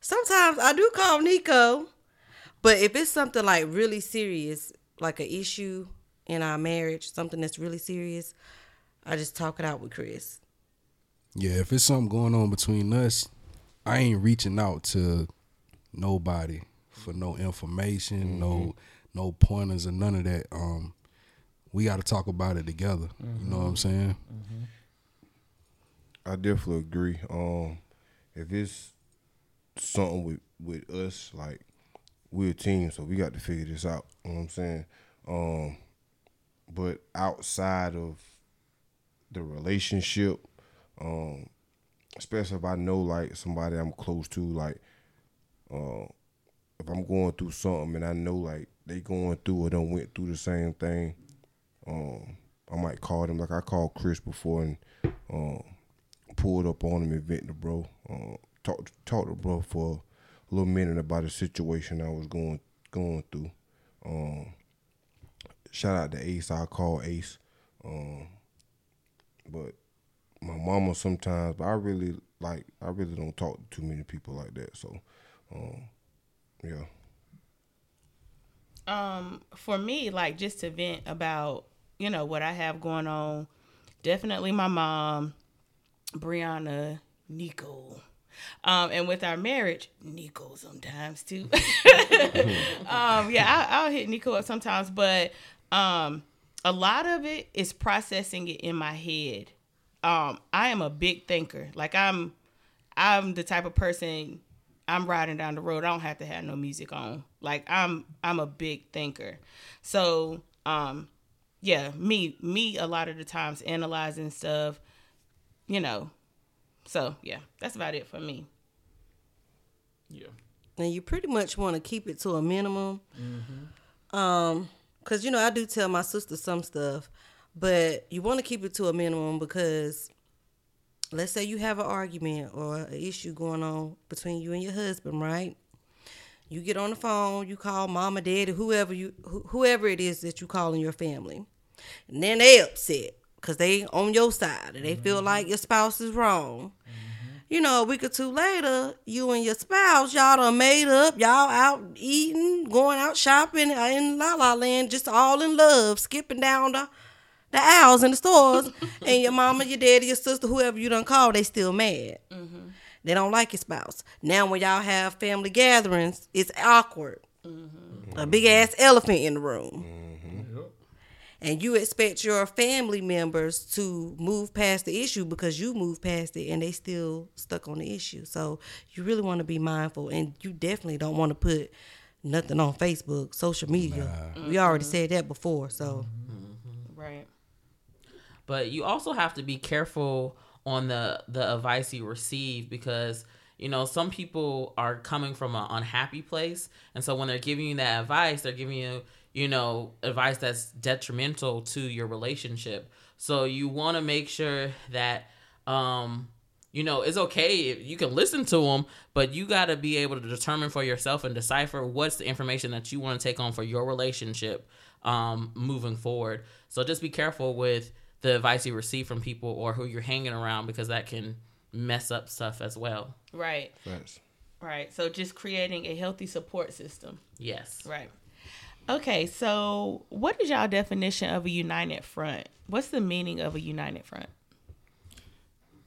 sometimes 0.00 0.58
I 0.58 0.74
do 0.74 0.90
call 0.94 1.20
Nico, 1.22 1.86
but 2.60 2.76
if 2.78 2.94
it's 2.94 3.10
something 3.10 3.44
like 3.44 3.64
really 3.66 4.00
serious, 4.00 4.70
like 5.00 5.18
an 5.18 5.28
issue 5.28 5.88
in 6.26 6.42
our 6.42 6.58
marriage, 6.58 7.10
something 7.10 7.40
that's 7.40 7.58
really 7.58 7.78
serious, 7.78 8.34
I 9.06 9.16
just 9.16 9.34
talk 9.34 9.58
it 9.60 9.64
out 9.64 9.80
with 9.80 9.92
Chris. 9.92 10.40
Yeah, 11.34 11.52
if 11.52 11.72
it's 11.72 11.84
something 11.84 12.10
going 12.10 12.34
on 12.34 12.50
between 12.50 12.92
us, 12.92 13.26
I 13.86 13.98
ain't 13.98 14.22
reaching 14.22 14.60
out 14.60 14.82
to 14.84 15.26
nobody 15.92 16.60
for 16.90 17.12
no 17.12 17.36
information, 17.36 18.38
no 18.40 18.74
no 19.14 19.32
pointers 19.32 19.86
or 19.86 19.92
none 19.92 20.14
of 20.14 20.24
that. 20.24 20.46
Um, 20.52 20.94
we 21.72 21.84
got 21.84 21.96
to 21.96 22.02
talk 22.02 22.26
about 22.26 22.56
it 22.56 22.66
together. 22.66 23.08
You 23.20 23.50
know 23.50 23.58
what 23.58 23.64
I'm 23.66 23.76
saying? 23.76 24.16
I 26.26 26.36
definitely 26.36 26.78
agree. 26.80 27.18
Um, 27.28 27.78
if 28.34 28.52
it's 28.52 28.92
something 29.76 30.24
with 30.24 30.40
with 30.62 30.88
us, 30.90 31.30
like 31.34 31.60
we're 32.30 32.50
a 32.50 32.54
team, 32.54 32.90
so 32.90 33.02
we 33.02 33.16
got 33.16 33.32
to 33.32 33.40
figure 33.40 33.64
this 33.64 33.86
out. 33.86 34.06
You 34.24 34.30
know 34.30 34.36
what 34.36 34.42
I'm 34.42 34.48
saying? 34.48 34.84
Um, 35.28 35.76
but 36.72 36.98
outside 37.14 37.96
of 37.96 38.18
the 39.32 39.42
relationship, 39.42 40.40
um, 41.00 41.48
especially 42.16 42.58
if 42.58 42.64
I 42.64 42.76
know 42.76 43.00
like 43.00 43.36
somebody 43.36 43.76
I'm 43.76 43.92
close 43.92 44.28
to, 44.28 44.40
like 44.40 44.80
uh, 45.72 46.06
if 46.78 46.88
I'm 46.88 47.04
going 47.06 47.32
through 47.32 47.52
something 47.52 47.96
and 47.96 48.04
I 48.04 48.12
know 48.12 48.36
like 48.36 48.68
they 48.86 49.00
going 49.00 49.38
through 49.44 49.66
or 49.66 49.70
done 49.70 49.90
went 49.90 50.14
through 50.14 50.28
the 50.28 50.36
same 50.36 50.74
thing, 50.74 51.14
um, 51.86 52.36
I 52.72 52.76
might 52.76 53.00
call 53.00 53.26
them 53.26 53.38
like 53.38 53.50
I 53.50 53.60
called 53.60 53.94
Chris 53.94 54.20
before 54.20 54.62
and 54.62 54.76
um, 55.32 55.62
pulled 56.36 56.66
up 56.66 56.84
on 56.84 57.02
him 57.02 57.12
and 57.12 57.22
vent 57.22 57.48
to 57.48 57.54
bro. 57.54 57.88
Uh, 58.08 58.36
talk 58.64 58.90
talk 59.04 59.28
to 59.28 59.34
bro 59.34 59.60
for 59.60 60.02
a 60.50 60.54
little 60.54 60.66
minute 60.66 60.98
about 60.98 61.24
the 61.24 61.30
situation 61.30 62.00
I 62.00 62.08
was 62.08 62.26
going 62.26 62.60
going 62.90 63.24
through. 63.30 63.50
Um, 64.04 64.54
shout 65.70 65.96
out 65.96 66.10
to 66.12 66.28
Ace. 66.28 66.50
I 66.50 66.66
call 66.66 67.02
Ace. 67.02 67.38
Um, 67.84 68.28
but 69.48 69.74
my 70.42 70.56
mama 70.56 70.94
sometimes, 70.94 71.56
but 71.56 71.64
I 71.64 71.72
really 71.72 72.14
like 72.40 72.66
I 72.80 72.88
really 72.88 73.14
don't 73.14 73.36
talk 73.36 73.56
to 73.56 73.76
too 73.80 73.86
many 73.86 74.02
people 74.02 74.34
like 74.34 74.54
that. 74.54 74.76
So, 74.76 75.00
um, 75.54 75.82
yeah. 76.62 76.84
um 78.86 79.42
for 79.54 79.78
me 79.78 80.10
like 80.10 80.36
just 80.38 80.60
to 80.60 80.70
vent 80.70 81.02
about 81.06 81.64
you 81.98 82.10
know 82.10 82.24
what 82.24 82.42
i 82.42 82.52
have 82.52 82.80
going 82.80 83.06
on 83.06 83.46
definitely 84.02 84.52
my 84.52 84.68
mom 84.68 85.34
brianna 86.14 87.00
nico. 87.28 88.00
Um 88.64 88.90
and 88.92 89.06
with 89.06 89.22
our 89.22 89.36
marriage 89.36 89.90
nico 90.02 90.54
sometimes 90.54 91.22
too. 91.22 91.48
Um 92.88 93.30
yeah 93.30 93.44
I, 93.46 93.66
i'll 93.70 93.90
hit 93.90 94.08
nico 94.08 94.32
up 94.32 94.44
sometimes 94.44 94.90
but 94.90 95.32
um 95.70 96.22
a 96.64 96.72
lot 96.72 97.06
of 97.06 97.24
it 97.24 97.48
is 97.54 97.72
processing 97.72 98.48
it 98.48 98.60
in 98.60 98.76
my 98.76 98.92
head. 98.92 99.52
Um 100.02 100.38
i 100.52 100.68
am 100.68 100.82
a 100.82 100.90
big 100.90 101.28
thinker. 101.28 101.70
Like 101.74 101.94
i'm 101.94 102.32
i'm 102.96 103.34
the 103.34 103.44
type 103.44 103.64
of 103.64 103.74
person 103.74 104.40
I'm 104.94 105.06
riding 105.06 105.36
down 105.36 105.54
the 105.54 105.60
road. 105.60 105.84
I 105.84 105.88
don't 105.88 106.00
have 106.00 106.18
to 106.18 106.26
have 106.26 106.44
no 106.44 106.56
music 106.56 106.92
on. 106.92 107.24
Like 107.40 107.64
I'm 107.68 108.04
I'm 108.22 108.40
a 108.40 108.46
big 108.46 108.90
thinker. 108.92 109.38
So, 109.82 110.42
um 110.66 111.08
yeah, 111.62 111.90
me 111.96 112.36
me 112.40 112.78
a 112.78 112.86
lot 112.86 113.08
of 113.08 113.16
the 113.16 113.24
times 113.24 113.62
analyzing 113.62 114.30
stuff, 114.30 114.80
you 115.66 115.80
know. 115.80 116.10
So, 116.86 117.14
yeah, 117.22 117.38
that's 117.60 117.76
about 117.76 117.94
it 117.94 118.06
for 118.06 118.18
me. 118.18 118.46
Yeah. 120.08 120.26
and 120.78 120.92
you 120.92 121.02
pretty 121.02 121.28
much 121.28 121.56
want 121.56 121.74
to 121.76 121.80
keep 121.80 122.08
it 122.08 122.18
to 122.20 122.30
a 122.36 122.42
minimum. 122.42 123.00
Um, 124.12 124.68
cause 125.04 125.24
you 125.24 125.30
know 125.30 125.38
I 125.38 125.50
do 125.50 125.66
tell 125.66 125.88
my 125.88 126.02
sister 126.02 126.36
some 126.36 126.62
stuff, 126.64 127.08
but 127.54 128.06
you 128.10 128.22
want 128.22 128.38
to 128.40 128.42
keep 128.44 128.64
it 128.64 128.74
to 128.74 128.88
a 128.88 128.92
minimum 128.92 129.38
because, 129.38 130.10
let's 131.12 131.32
say 131.32 131.44
you 131.44 131.58
have 131.58 131.78
an 131.78 131.86
argument 131.86 132.52
or 132.54 132.76
an 132.76 132.92
issue 132.94 133.32
going 133.32 133.62
on 133.62 133.96
between 134.08 134.40
you 134.40 134.52
and 134.52 134.62
your 134.62 134.72
husband, 134.72 135.20
right? 135.20 135.56
You 136.48 136.60
get 136.60 136.76
on 136.76 136.90
the 136.90 136.96
phone, 136.96 137.48
you 137.48 137.56
call 137.56 137.88
mama, 137.88 138.20
daddy, 138.20 138.52
whoever 138.52 138.92
you, 138.92 139.12
wh- 139.24 139.48
whoever 139.50 139.86
it 139.86 140.00
is 140.00 140.20
that 140.22 140.40
you 140.40 140.46
call 140.46 140.74
in 140.74 140.80
your 140.80 140.92
family, 140.92 141.44
and 142.08 142.22
then 142.22 142.38
they 142.38 142.60
upset 142.60 143.10
because 143.36 143.56
they 143.56 143.84
on 143.86 144.12
your 144.14 144.32
side 144.32 144.72
and 144.74 144.84
they 144.84 144.96
feel 144.96 145.16
mm-hmm. 145.16 145.26
like 145.26 145.48
your 145.48 145.58
spouse 145.58 146.00
is 146.00 146.12
wrong. 146.12 146.72
Mm-hmm. 146.82 147.54
You 147.54 147.60
know, 147.60 147.82
a 147.82 147.84
week 147.84 148.04
or 148.04 148.08
two 148.08 148.30
later, 148.30 148.94
you 149.06 149.30
and 149.30 149.44
your 149.44 149.54
spouse, 149.54 150.12
y'all 150.12 150.36
done 150.36 150.58
made 150.58 150.88
up, 150.88 151.18
y'all 151.18 151.48
out 151.48 151.82
eating, 151.94 152.64
going 152.64 152.98
out 152.98 153.16
shopping 153.16 153.70
in 153.70 154.18
La 154.18 154.34
La 154.34 154.54
Land, 154.54 154.90
just 154.90 155.08
all 155.08 155.40
in 155.42 155.56
love, 155.56 155.98
skipping 155.98 156.40
down 156.40 156.72
the, 156.72 156.88
the 157.50 157.58
aisles 157.60 158.02
in 158.02 158.10
the 158.10 158.16
stores, 158.16 158.70
and 159.06 159.22
your 159.22 159.32
mama, 159.32 159.64
your 159.64 159.78
daddy, 159.78 160.06
your 160.06 160.16
sister, 160.16 160.46
whoever 160.46 160.78
you 160.78 160.88
done 160.88 161.04
call, 161.04 161.32
they 161.32 161.42
still 161.42 161.72
mad. 161.72 162.18
Mm-hmm. 162.30 162.68
They 163.04 163.14
don't 163.14 163.32
like 163.32 163.52
your 163.52 163.58
spouse. 163.58 164.04
Now, 164.22 164.46
when 164.46 164.60
y'all 164.60 164.82
have 164.82 165.14
family 165.14 165.50
gatherings, 165.50 166.28
it's 166.34 166.52
awkward. 166.62 167.20
Mm-hmm. 167.46 168.18
A 168.18 168.26
big 168.26 168.44
ass 168.44 168.74
elephant 168.78 169.20
in 169.20 169.34
the 169.34 169.40
room 169.40 169.84
mm-hmm. 169.86 170.60
and 171.40 171.62
you 171.62 171.76
expect 171.76 172.24
your 172.24 172.44
family 172.44 173.00
members 173.00 173.64
to 173.76 174.14
move 174.18 174.52
past 174.52 174.84
the 174.84 175.00
issue 175.00 175.24
because 175.24 175.58
you 175.58 175.72
moved 175.72 176.02
past 176.02 176.36
it 176.36 176.48
and 176.48 176.60
they 176.60 176.72
still 176.72 177.28
stuck 177.36 177.68
on 177.68 177.78
the 177.78 177.94
issue. 177.94 178.24
So 178.24 178.58
you 178.90 179.04
really 179.04 179.22
want 179.22 179.38
to 179.38 179.44
be 179.44 179.58
mindful 179.58 180.08
and 180.08 180.34
you 180.42 180.52
definitely 180.52 180.98
don't 180.98 181.16
want 181.16 181.30
to 181.30 181.34
put 181.34 181.72
nothing 182.22 182.60
on 182.60 182.74
Facebook, 182.74 183.34
social 183.34 183.70
media. 183.70 184.34
We 184.48 184.58
already 184.58 184.84
said 184.84 185.10
that 185.10 185.28
before. 185.28 185.70
So 185.70 186.04
Right. 187.00 187.26
But 188.50 188.72
you 188.72 188.82
also 188.82 189.12
have 189.12 189.34
to 189.34 189.44
be 189.44 189.56
careful 189.58 190.36
on 190.66 190.88
the 190.88 191.22
the 191.28 191.54
advice 191.54 191.94
you 191.94 192.04
receive 192.04 192.68
because 192.68 193.24
you 193.58 193.68
know 193.68 193.84
some 193.84 194.10
people 194.10 194.74
are 194.76 194.96
coming 194.96 195.34
from 195.34 195.54
an 195.54 195.66
unhappy 195.70 196.20
place. 196.20 196.68
And 196.96 197.04
so 197.04 197.14
when 197.14 197.28
they're 197.28 197.38
giving 197.38 197.66
you 197.66 197.74
that 197.76 198.00
advice 198.00 198.42
they're 198.42 198.50
giving 198.50 198.78
you 198.78 199.02
you 199.32 199.46
know 199.46 199.92
advice 200.02 200.38
that's 200.38 200.72
detrimental 200.72 201.62
to 201.62 201.80
your 201.80 202.08
relationship. 202.08 202.90
So 203.18 203.44
you 203.44 203.68
want 203.68 203.96
to 203.96 204.02
make 204.02 204.28
sure 204.28 204.72
that 204.90 205.30
um 205.68 206.26
you 206.72 206.82
know 206.82 207.02
it's 207.02 207.16
okay 207.16 207.80
you 207.80 207.96
can 207.96 208.12
listen 208.16 208.44
to 208.46 208.60
them 208.62 208.84
but 209.14 209.32
you 209.32 209.46
got 209.46 209.66
to 209.66 209.76
be 209.76 209.98
able 209.98 210.20
to 210.20 210.28
determine 210.28 210.70
for 210.70 210.82
yourself 210.82 211.22
and 211.22 211.36
decipher 211.36 211.86
what's 211.86 212.16
the 212.16 212.26
information 212.26 212.72
that 212.72 212.90
you 212.90 212.98
want 212.98 213.20
to 213.20 213.22
take 213.22 213.38
on 213.38 213.52
for 213.52 213.62
your 213.62 213.84
relationship 213.84 214.68
um 215.04 215.52
moving 215.54 215.94
forward. 215.96 216.42
So 216.68 216.82
just 216.82 217.00
be 217.00 217.10
careful 217.10 217.54
with 217.54 217.92
the 218.22 218.36
advice 218.36 218.66
you 218.66 218.74
receive 218.74 219.06
from 219.06 219.20
people 219.20 219.50
or 219.50 219.72
who 219.72 219.84
you're 219.84 220.00
hanging 220.00 220.32
around 220.32 220.66
because 220.66 220.88
that 220.88 221.06
can 221.06 221.36
mess 221.72 222.10
up 222.10 222.28
stuff 222.28 222.60
as 222.60 222.76
well. 222.76 223.14
Right. 223.32 223.72
Facts. 223.84 224.20
Right. 224.60 224.92
So 224.92 225.08
just 225.08 225.34
creating 225.34 225.86
a 225.86 225.94
healthy 225.96 226.26
support 226.26 226.72
system. 226.72 227.18
Yes. 227.38 227.80
Right. 227.86 228.10
Okay, 228.88 229.26
so 229.26 230.04
what 230.08 230.40
is 230.40 230.50
y'all 230.50 230.66
definition 230.66 231.32
of 231.32 231.46
a 231.46 231.50
united 231.50 232.04
front? 232.04 232.48
What's 232.66 232.88
the 232.88 233.00
meaning 233.00 233.40
of 233.40 233.54
a 233.54 233.60
united 233.60 234.04
front? 234.04 234.26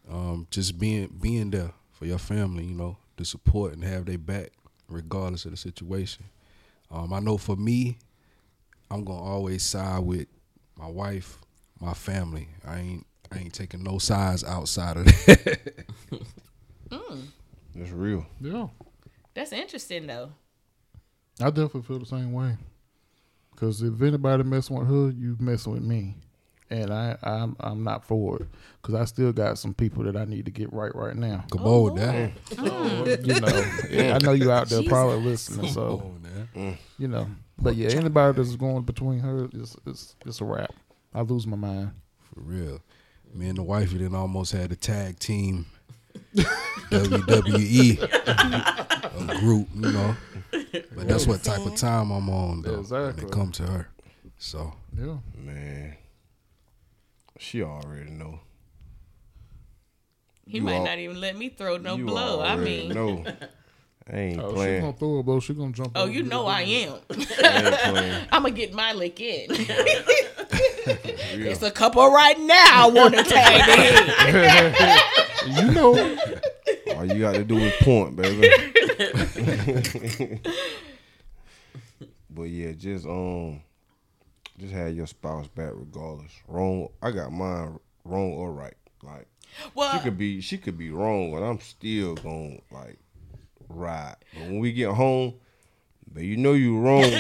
um, 0.10 0.48
just 0.52 0.78
being 0.78 1.08
being 1.22 1.52
there 1.52 1.72
for 1.92 2.06
your 2.06 2.18
family, 2.18 2.66
you 2.66 2.76
know, 2.76 2.98
to 3.18 3.26
support 3.26 3.74
and 3.74 3.84
have 3.84 4.06
their 4.06 4.18
back 4.18 4.52
regardless 4.90 5.46
of 5.46 5.52
the 5.52 5.58
situation. 5.58 6.26
Um, 6.92 7.14
I 7.14 7.20
know 7.20 7.38
for 7.38 7.56
me, 7.56 7.98
I'm 8.92 9.04
gonna 9.04 9.22
always 9.22 9.64
side 9.64 10.04
with 10.04 10.28
my 10.78 10.88
wife, 10.88 11.38
my 11.84 11.94
family. 11.94 12.48
I 12.66 12.80
ain't 12.80 13.08
I 13.32 13.40
ain't 13.40 13.54
taking 13.54 13.84
no 13.84 13.98
sides 13.98 14.44
outside 14.44 14.98
of 14.98 15.06
that. 15.06 15.86
Mm. 16.92 17.24
That's 17.74 17.90
real. 17.90 18.24
Yeah, 18.40 18.68
That's 19.34 19.52
interesting 19.52 20.06
though. 20.06 20.30
I 21.42 21.46
definitely 21.46 21.82
feel 21.82 21.98
the 21.98 22.06
same 22.06 22.32
way. 22.32 22.56
Because 23.50 23.82
if 23.82 24.00
anybody 24.00 24.44
messing 24.44 24.78
with 24.78 24.88
her, 24.88 25.10
you 25.10 25.36
messing 25.40 25.74
with 25.74 25.82
me, 25.82 26.18
and 26.70 26.94
I 26.94 27.18
I'm 27.24 27.56
I'm 27.60 27.84
not 27.84 28.06
for 28.06 28.44
it. 28.44 28.48
Because 28.80 28.94
I 28.94 29.06
still 29.06 29.34
got 29.34 29.58
some 29.58 29.74
people 29.74 30.04
that 30.04 30.16
I 30.16 30.26
need 30.26 30.46
to 30.46 30.52
get 30.52 30.72
right 30.72 30.94
right 30.94 31.16
now. 31.16 31.46
Come 31.52 31.62
on 31.62 31.68
oh, 31.68 31.96
now. 31.96 32.32
Mm. 32.52 33.28
you 33.28 33.42
know, 33.42 33.88
yeah, 33.90 34.16
I 34.16 34.24
know 34.24 34.34
you 34.34 34.52
out 34.52 34.70
there 34.70 34.84
probably 34.84 35.22
listening, 35.22 35.62
Come 35.62 35.74
so 35.74 35.90
on 35.90 36.24
mm. 36.56 36.78
you 36.98 37.08
know. 37.08 37.28
But 37.60 37.76
yeah, 37.76 37.90
anybody 37.90 38.38
that's 38.38 38.56
going 38.56 38.84
between 38.84 39.20
her, 39.20 39.50
it's 39.54 39.76
it's, 39.86 40.16
it's 40.26 40.42
a 40.42 40.46
wrap. 40.46 40.74
I 41.14 41.22
lose 41.22 41.46
my 41.46 41.58
mind. 41.58 41.92
For 42.34 42.42
real. 42.42 42.82
Me 43.34 43.50
and 43.50 43.58
the 43.58 43.64
wifey 43.64 43.98
then 43.98 44.14
almost 44.16 44.52
had 44.52 44.72
a 44.72 44.76
tag 44.76 45.20
team 45.20 45.66
WWE 46.36 48.02
a 49.30 49.40
group, 49.40 49.68
you 49.74 49.92
know. 49.92 50.16
But 50.96 51.08
that's 51.08 51.26
what 51.28 51.44
type 51.44 51.66
of 51.66 51.76
time 51.76 52.12
I'm 52.12 52.30
on 52.30 52.62
though. 52.62 52.82
When 52.82 53.20
it 53.20 53.32
come 53.32 53.52
to 53.54 53.64
her. 53.64 53.88
So 54.38 54.74
Yeah, 54.98 55.18
Man. 55.38 55.96
She 57.40 57.64
already 57.64 58.12
know. 58.12 58.40
He 60.46 60.58
You 60.58 60.64
might 60.64 60.76
al- 60.76 60.86
not 60.86 61.00
even 61.00 61.20
let 61.20 61.38
me 61.38 61.50
throw 61.50 61.78
no 61.78 61.96
You 61.96 62.06
blow. 62.06 62.42
I 62.42 62.56
mean, 62.56 62.90
no. 62.90 63.24
I 64.12 64.18
ain't 64.18 64.42
oh, 64.42 64.50
she 64.50 64.80
gonna 64.80 64.94
throw 64.94 65.18
a 65.18 65.24
blow. 65.24 65.40
She 65.40 65.54
gonna 65.54 65.72
jump. 65.72 65.94
oh, 65.96 66.06
you 66.06 66.24
you. 66.24 66.24
know 66.24 66.46
I 66.46 66.62
am. 66.62 67.00
I 67.10 67.94
ain't. 67.96 68.28
I'm 68.32 68.44
gonna 68.44 68.52
get 68.52 68.74
my 68.74 68.94
lick 68.94 69.20
in. 69.22 69.50
Real. 71.36 71.48
it's 71.52 71.62
a 71.64 71.72
couple 71.72 72.06
right 72.12 72.40
now. 72.40 72.88
I 72.88 72.88
want 72.94 73.16
to 73.16 73.24
tag 73.30 74.80
in. 74.80 74.80
You 75.46 75.72
know, 75.72 76.18
All 76.96 77.06
you 77.06 77.20
got 77.20 77.34
to 77.34 77.44
do 77.44 77.58
is 77.58 77.74
point, 77.82 78.16
baby. 78.16 78.50
but 82.30 82.44
yeah, 82.44 82.72
just 82.72 83.06
um, 83.06 83.62
just 84.58 84.74
have 84.74 84.96
your 84.96 85.06
spouse 85.08 85.48
back 85.50 85.72
regardless. 85.74 86.32
Wrong, 86.48 86.88
I 87.02 87.12
got 87.12 87.34
mine 87.34 87.78
wrong 88.06 88.32
or 88.34 88.54
right. 88.54 88.76
Like 89.02 89.28
she 89.92 90.00
could 90.00 90.18
be, 90.18 90.40
she 90.42 90.58
could 90.58 90.78
be 90.78 90.92
wrong, 90.92 91.34
and 91.34 91.44
I'm 91.44 91.60
still 91.60 92.16
going 92.16 92.62
to 92.70 92.74
like 92.76 92.98
ride. 93.68 94.16
But 94.34 94.44
when 94.44 94.60
we 94.60 94.72
get 94.72 94.92
home, 94.92 95.34
but 96.12 96.24
you 96.24 96.38
know 96.38 96.54
you 96.54 96.78
wrong. 96.80 97.02
man. 97.02 97.20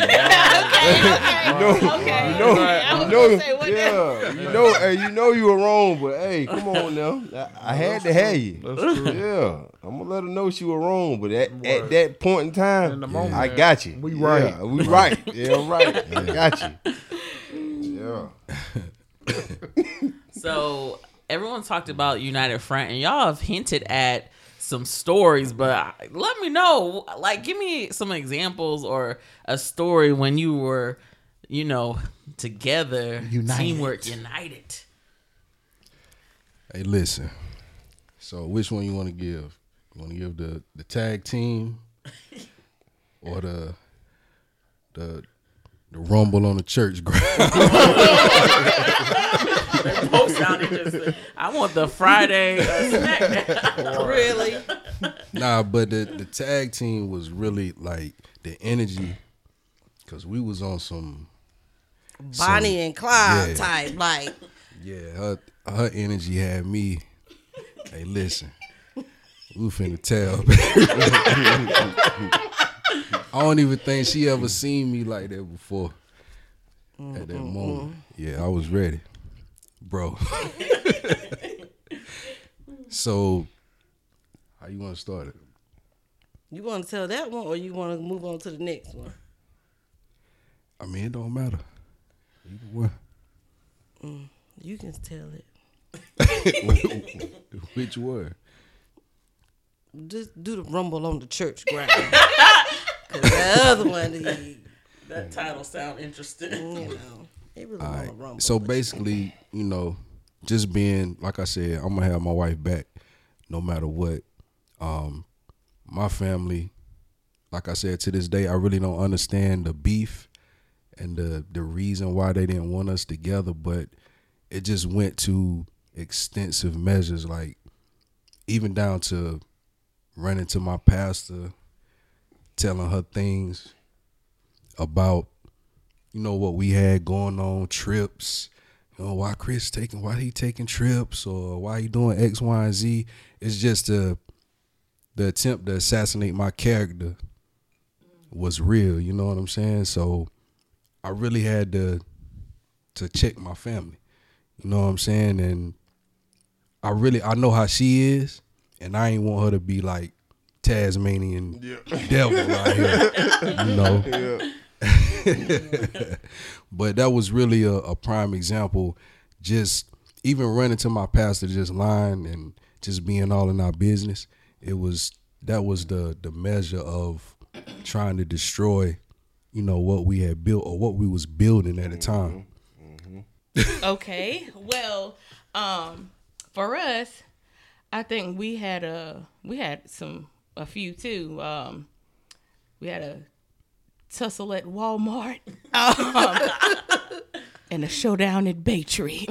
you 1.47 1.59
know, 1.59 1.95
okay. 1.99 2.12
You 2.33 2.39
know, 2.39 2.51
okay. 2.51 2.81
I 2.81 3.01
you 3.03 3.07
know, 3.11 3.37
say 3.39 3.53
what 3.53 3.69
yeah, 3.71 4.31
you 4.31 4.49
know, 4.49 4.73
hey, 4.73 4.93
you 4.93 5.09
know 5.09 5.31
you 5.31 5.45
were 5.45 5.57
wrong, 5.57 5.99
but 6.01 6.19
hey, 6.19 6.45
come 6.45 6.67
on 6.67 6.95
now, 6.95 7.23
I, 7.35 7.71
I 7.71 7.75
had 7.75 8.01
to 8.03 8.13
have 8.13 8.35
you. 8.37 8.59
that's 8.63 8.81
true. 8.81 9.11
Yeah, 9.11 9.61
I'm 9.83 9.97
gonna 9.97 10.09
let 10.09 10.23
her 10.23 10.29
know 10.29 10.49
she 10.49 10.65
was 10.65 10.77
wrong, 10.77 11.19
but 11.21 11.31
at, 11.31 11.51
at 11.65 11.89
that 11.89 12.19
point 12.19 12.47
in 12.47 12.53
time, 12.53 12.91
In 12.93 12.99
the 12.99 13.07
moment, 13.07 13.33
I 13.33 13.47
got 13.47 13.85
you. 13.85 13.97
we 13.99 14.13
Yeah, 14.15 14.25
right. 14.25 14.59
we 14.59 14.83
right. 14.87 15.19
Yeah, 15.33 15.67
right. 15.69 16.17
I 16.17 16.25
got 16.25 16.61
you. 16.61 16.93
Yeah. 17.99 18.27
So 20.31 20.99
everyone 21.29 21.63
talked 21.63 21.87
about 21.87 22.19
United 22.19 22.59
Front, 22.59 22.89
and 22.91 22.99
y'all 22.99 23.27
have 23.27 23.39
hinted 23.39 23.83
at 23.83 24.29
some 24.59 24.83
stories, 24.83 25.53
but 25.53 25.95
let 26.11 26.39
me 26.39 26.49
know. 26.49 27.05
Like, 27.17 27.43
give 27.43 27.57
me 27.57 27.91
some 27.91 28.11
examples 28.11 28.83
or 28.83 29.19
a 29.45 29.57
story 29.57 30.11
when 30.11 30.37
you 30.37 30.53
were, 30.55 30.99
you 31.47 31.63
know, 31.63 31.97
together, 32.37 33.21
United. 33.29 33.61
teamwork, 33.61 34.05
united. 34.07 34.75
Hey, 36.73 36.83
listen. 36.83 37.29
So, 38.19 38.45
which 38.47 38.71
one 38.71 38.83
you 38.83 38.95
want 38.95 39.07
to 39.07 39.13
give? 39.13 39.57
You 39.95 40.01
want 40.01 40.11
to 40.13 40.17
give 40.17 40.37
the 40.37 40.63
the 40.75 40.83
tag 40.83 41.23
team, 41.23 41.79
or 43.21 43.41
the 43.41 43.73
the 44.93 45.23
the 45.91 45.99
rumble 45.99 46.45
on 46.45 46.57
the 46.57 46.63
church 46.63 47.03
ground? 47.03 47.23
Both 50.11 50.37
sound 50.37 50.61
interesting. 50.63 51.13
I 51.35 51.49
want 51.53 51.73
the 51.73 51.87
Friday 51.87 52.59
uh, 52.59 54.03
Really? 54.07 54.55
nah, 55.33 55.63
but 55.63 55.89
the 55.89 56.05
the 56.05 56.25
tag 56.25 56.71
team 56.71 57.09
was 57.09 57.29
really 57.29 57.73
like 57.73 58.13
the 58.43 58.57
energy, 58.61 59.15
cause 60.07 60.25
we 60.25 60.39
was 60.39 60.61
on 60.61 60.79
some 60.79 61.27
Bonnie 62.37 62.81
and 62.81 62.95
Clyde 62.95 63.49
yeah. 63.49 63.55
type, 63.55 63.97
like 63.97 64.33
yeah. 64.83 65.09
Her 65.11 65.39
her 65.67 65.89
energy 65.93 66.37
had 66.37 66.65
me. 66.65 66.99
Hey, 67.91 68.03
listen. 68.03 68.51
We 69.55 69.69
finna 69.69 70.01
tell. 70.01 70.43
I 73.33 73.41
don't 73.41 73.59
even 73.59 73.77
think 73.77 74.07
she 74.07 74.27
ever 74.27 74.47
seen 74.47 74.91
me 74.91 75.03
like 75.03 75.29
that 75.29 75.43
before. 75.43 75.93
At 76.99 77.27
that 77.27 77.35
mm-hmm, 77.35 77.53
moment, 77.53 77.91
mm-hmm. 77.91 78.23
yeah, 78.23 78.43
I 78.43 78.47
was 78.47 78.69
ready, 78.69 78.99
bro. 79.81 80.15
so, 82.87 83.47
how 84.61 84.67
you 84.67 84.79
want 84.79 84.95
to 84.95 85.01
start 85.01 85.29
it? 85.29 85.35
you 86.51 86.61
want 86.61 86.83
to 86.83 86.89
tell 86.89 87.07
that 87.07 87.31
one, 87.31 87.47
or 87.47 87.55
you 87.55 87.73
want 87.73 87.97
to 87.97 88.03
move 88.03 88.23
on 88.23 88.37
to 88.39 88.51
the 88.51 88.63
next 88.63 88.93
one? 88.93 89.11
I 90.79 90.85
mean, 90.85 91.05
it 91.05 91.11
don't 91.11 91.33
matter. 91.33 91.57
Either 92.45 92.89
one. 94.01 94.29
You 94.61 94.77
can 94.77 94.93
tell 94.93 95.29
it. 95.33 95.45
Which 97.73 97.97
one? 97.97 98.33
Just 100.07 100.41
do 100.43 100.57
the 100.57 100.63
rumble 100.63 101.05
on 101.05 101.19
the 101.19 101.27
church 101.27 101.65
ground. 101.65 101.89
Cause 103.09 103.21
the 103.21 103.59
other 103.65 103.89
one, 103.89 104.13
you 104.13 104.57
That 105.07 105.31
title 105.31 105.63
sound 105.63 105.99
interesting. 105.99 106.75
You 106.75 106.87
know, 106.95 107.27
it 107.55 107.67
really 107.67 107.83
want 107.83 108.07
to 108.07 108.13
rumble. 108.13 108.39
So 108.39 108.57
basically, 108.57 109.35
you 109.51 109.63
know, 109.63 109.95
just 110.45 110.73
being 110.73 111.17
like 111.21 111.37
I 111.39 111.43
said, 111.43 111.79
I'm 111.83 111.95
gonna 111.95 112.07
have 112.07 112.21
my 112.21 112.31
wife 112.31 112.61
back 112.61 112.87
no 113.49 113.61
matter 113.61 113.87
what. 113.87 114.21
Um, 114.81 115.25
my 115.85 116.09
family, 116.09 116.71
like 117.51 117.67
I 117.69 117.73
said, 117.73 117.99
to 118.01 118.11
this 118.11 118.27
day, 118.27 118.47
I 118.47 118.53
really 118.53 118.79
don't 118.79 118.99
understand 118.99 119.65
the 119.65 119.73
beef 119.73 120.27
and 120.97 121.15
the 121.17 121.45
the 121.51 121.61
reason 121.61 122.13
why 122.13 122.33
they 122.33 122.45
didn't 122.45 122.71
want 122.71 122.89
us 122.89 123.05
together, 123.05 123.53
but 123.53 123.89
it 124.49 124.61
just 124.61 124.85
went 124.85 125.17
to 125.17 125.65
extensive 125.95 126.75
measures, 126.75 127.27
like 127.27 127.57
even 128.47 128.73
down 128.73 128.99
to 128.99 129.39
running 130.15 130.45
to 130.47 130.59
my 130.59 130.77
pastor, 130.77 131.53
telling 132.55 132.89
her 132.89 133.01
things 133.01 133.73
about 134.77 135.27
you 136.11 136.21
know 136.21 136.33
what 136.33 136.55
we 136.55 136.71
had 136.71 137.03
going 137.03 137.39
on 137.39 137.67
trips 137.67 138.49
you 138.97 139.05
know 139.05 139.13
why 139.13 139.33
chris 139.33 139.69
taking 139.69 140.01
why 140.01 140.15
he 140.15 140.31
taking 140.31 140.65
trips 140.65 141.25
or 141.25 141.59
why 141.59 141.81
he 141.81 141.87
doing 141.87 142.19
x 142.19 142.41
y 142.41 142.65
and 142.65 142.73
z. 142.73 143.05
It's 143.41 143.57
just 143.57 143.87
the 143.87 144.17
the 145.15 145.27
attempt 145.27 145.65
to 145.67 145.75
assassinate 145.75 146.33
my 146.33 146.51
character 146.51 147.15
was 148.31 148.59
real 148.59 148.99
you 148.99 149.13
know 149.13 149.27
what 149.27 149.37
i'm 149.37 149.47
saying? 149.47 149.85
So 149.85 150.27
i 151.03 151.09
really 151.09 151.41
had 151.41 151.71
to 151.71 151.99
to 152.95 153.09
check 153.09 153.37
my 153.37 153.53
family 153.53 153.97
you 154.61 154.69
know 154.69 154.81
what 154.81 154.87
i'm 154.87 154.97
saying 154.97 155.39
and 155.39 155.73
i 156.83 156.89
really 156.89 157.21
i 157.23 157.33
know 157.33 157.51
how 157.51 157.65
she 157.65 158.11
is 158.13 158.41
and 158.79 158.95
i 158.95 159.09
ain't 159.09 159.23
want 159.23 159.43
her 159.43 159.51
to 159.51 159.59
be 159.59 159.81
like 159.81 160.13
tasmanian 160.61 161.59
devil 162.09 162.39
out 162.55 162.75
here 162.75 163.11
you 163.65 163.75
know 163.75 164.51
but 166.71 166.95
that 166.97 167.11
was 167.11 167.31
really 167.31 167.63
a, 167.63 167.73
a 167.73 167.95
prime 167.95 168.33
example. 168.33 168.97
Just 169.41 169.87
even 170.23 170.47
running 170.47 170.77
to 170.77 170.89
my 170.89 171.05
pastor, 171.05 171.47
just 171.47 171.73
lying 171.73 172.25
and 172.25 172.53
just 172.81 173.05
being 173.05 173.31
all 173.31 173.49
in 173.49 173.59
our 173.59 173.71
business. 173.71 174.27
It 174.61 174.73
was 174.73 175.11
that 175.41 175.63
was 175.63 175.85
the 175.85 176.17
the 176.21 176.31
measure 176.31 176.79
of 176.79 177.35
trying 177.83 178.17
to 178.17 178.25
destroy, 178.25 178.97
you 179.53 179.61
know, 179.61 179.77
what 179.77 180.05
we 180.05 180.19
had 180.21 180.43
built 180.43 180.65
or 180.65 180.77
what 180.77 180.95
we 180.95 181.07
was 181.07 181.25
building 181.25 181.79
at 181.79 181.91
the 181.91 181.97
time. 181.97 182.47
okay. 183.83 184.47
Well, 184.55 185.15
um, 185.53 186.11
for 186.51 186.75
us, 186.75 187.23
I 187.91 188.01
think 188.03 188.39
we 188.39 188.55
had 188.55 188.83
a 188.83 189.27
we 189.43 189.57
had 189.57 189.89
some 189.89 190.27
a 190.57 190.65
few 190.65 190.93
too. 190.93 191.39
Um, 191.41 191.87
we 192.79 192.87
had 192.87 193.03
a 193.03 193.19
tussle 194.09 194.53
at 194.53 194.65
Walmart, 194.65 195.39
um, 195.73 196.49
and 197.69 197.83
a 197.83 197.87
showdown 197.87 198.47
at 198.47 198.63
Bay 198.63 198.81
Tree. 198.81 199.27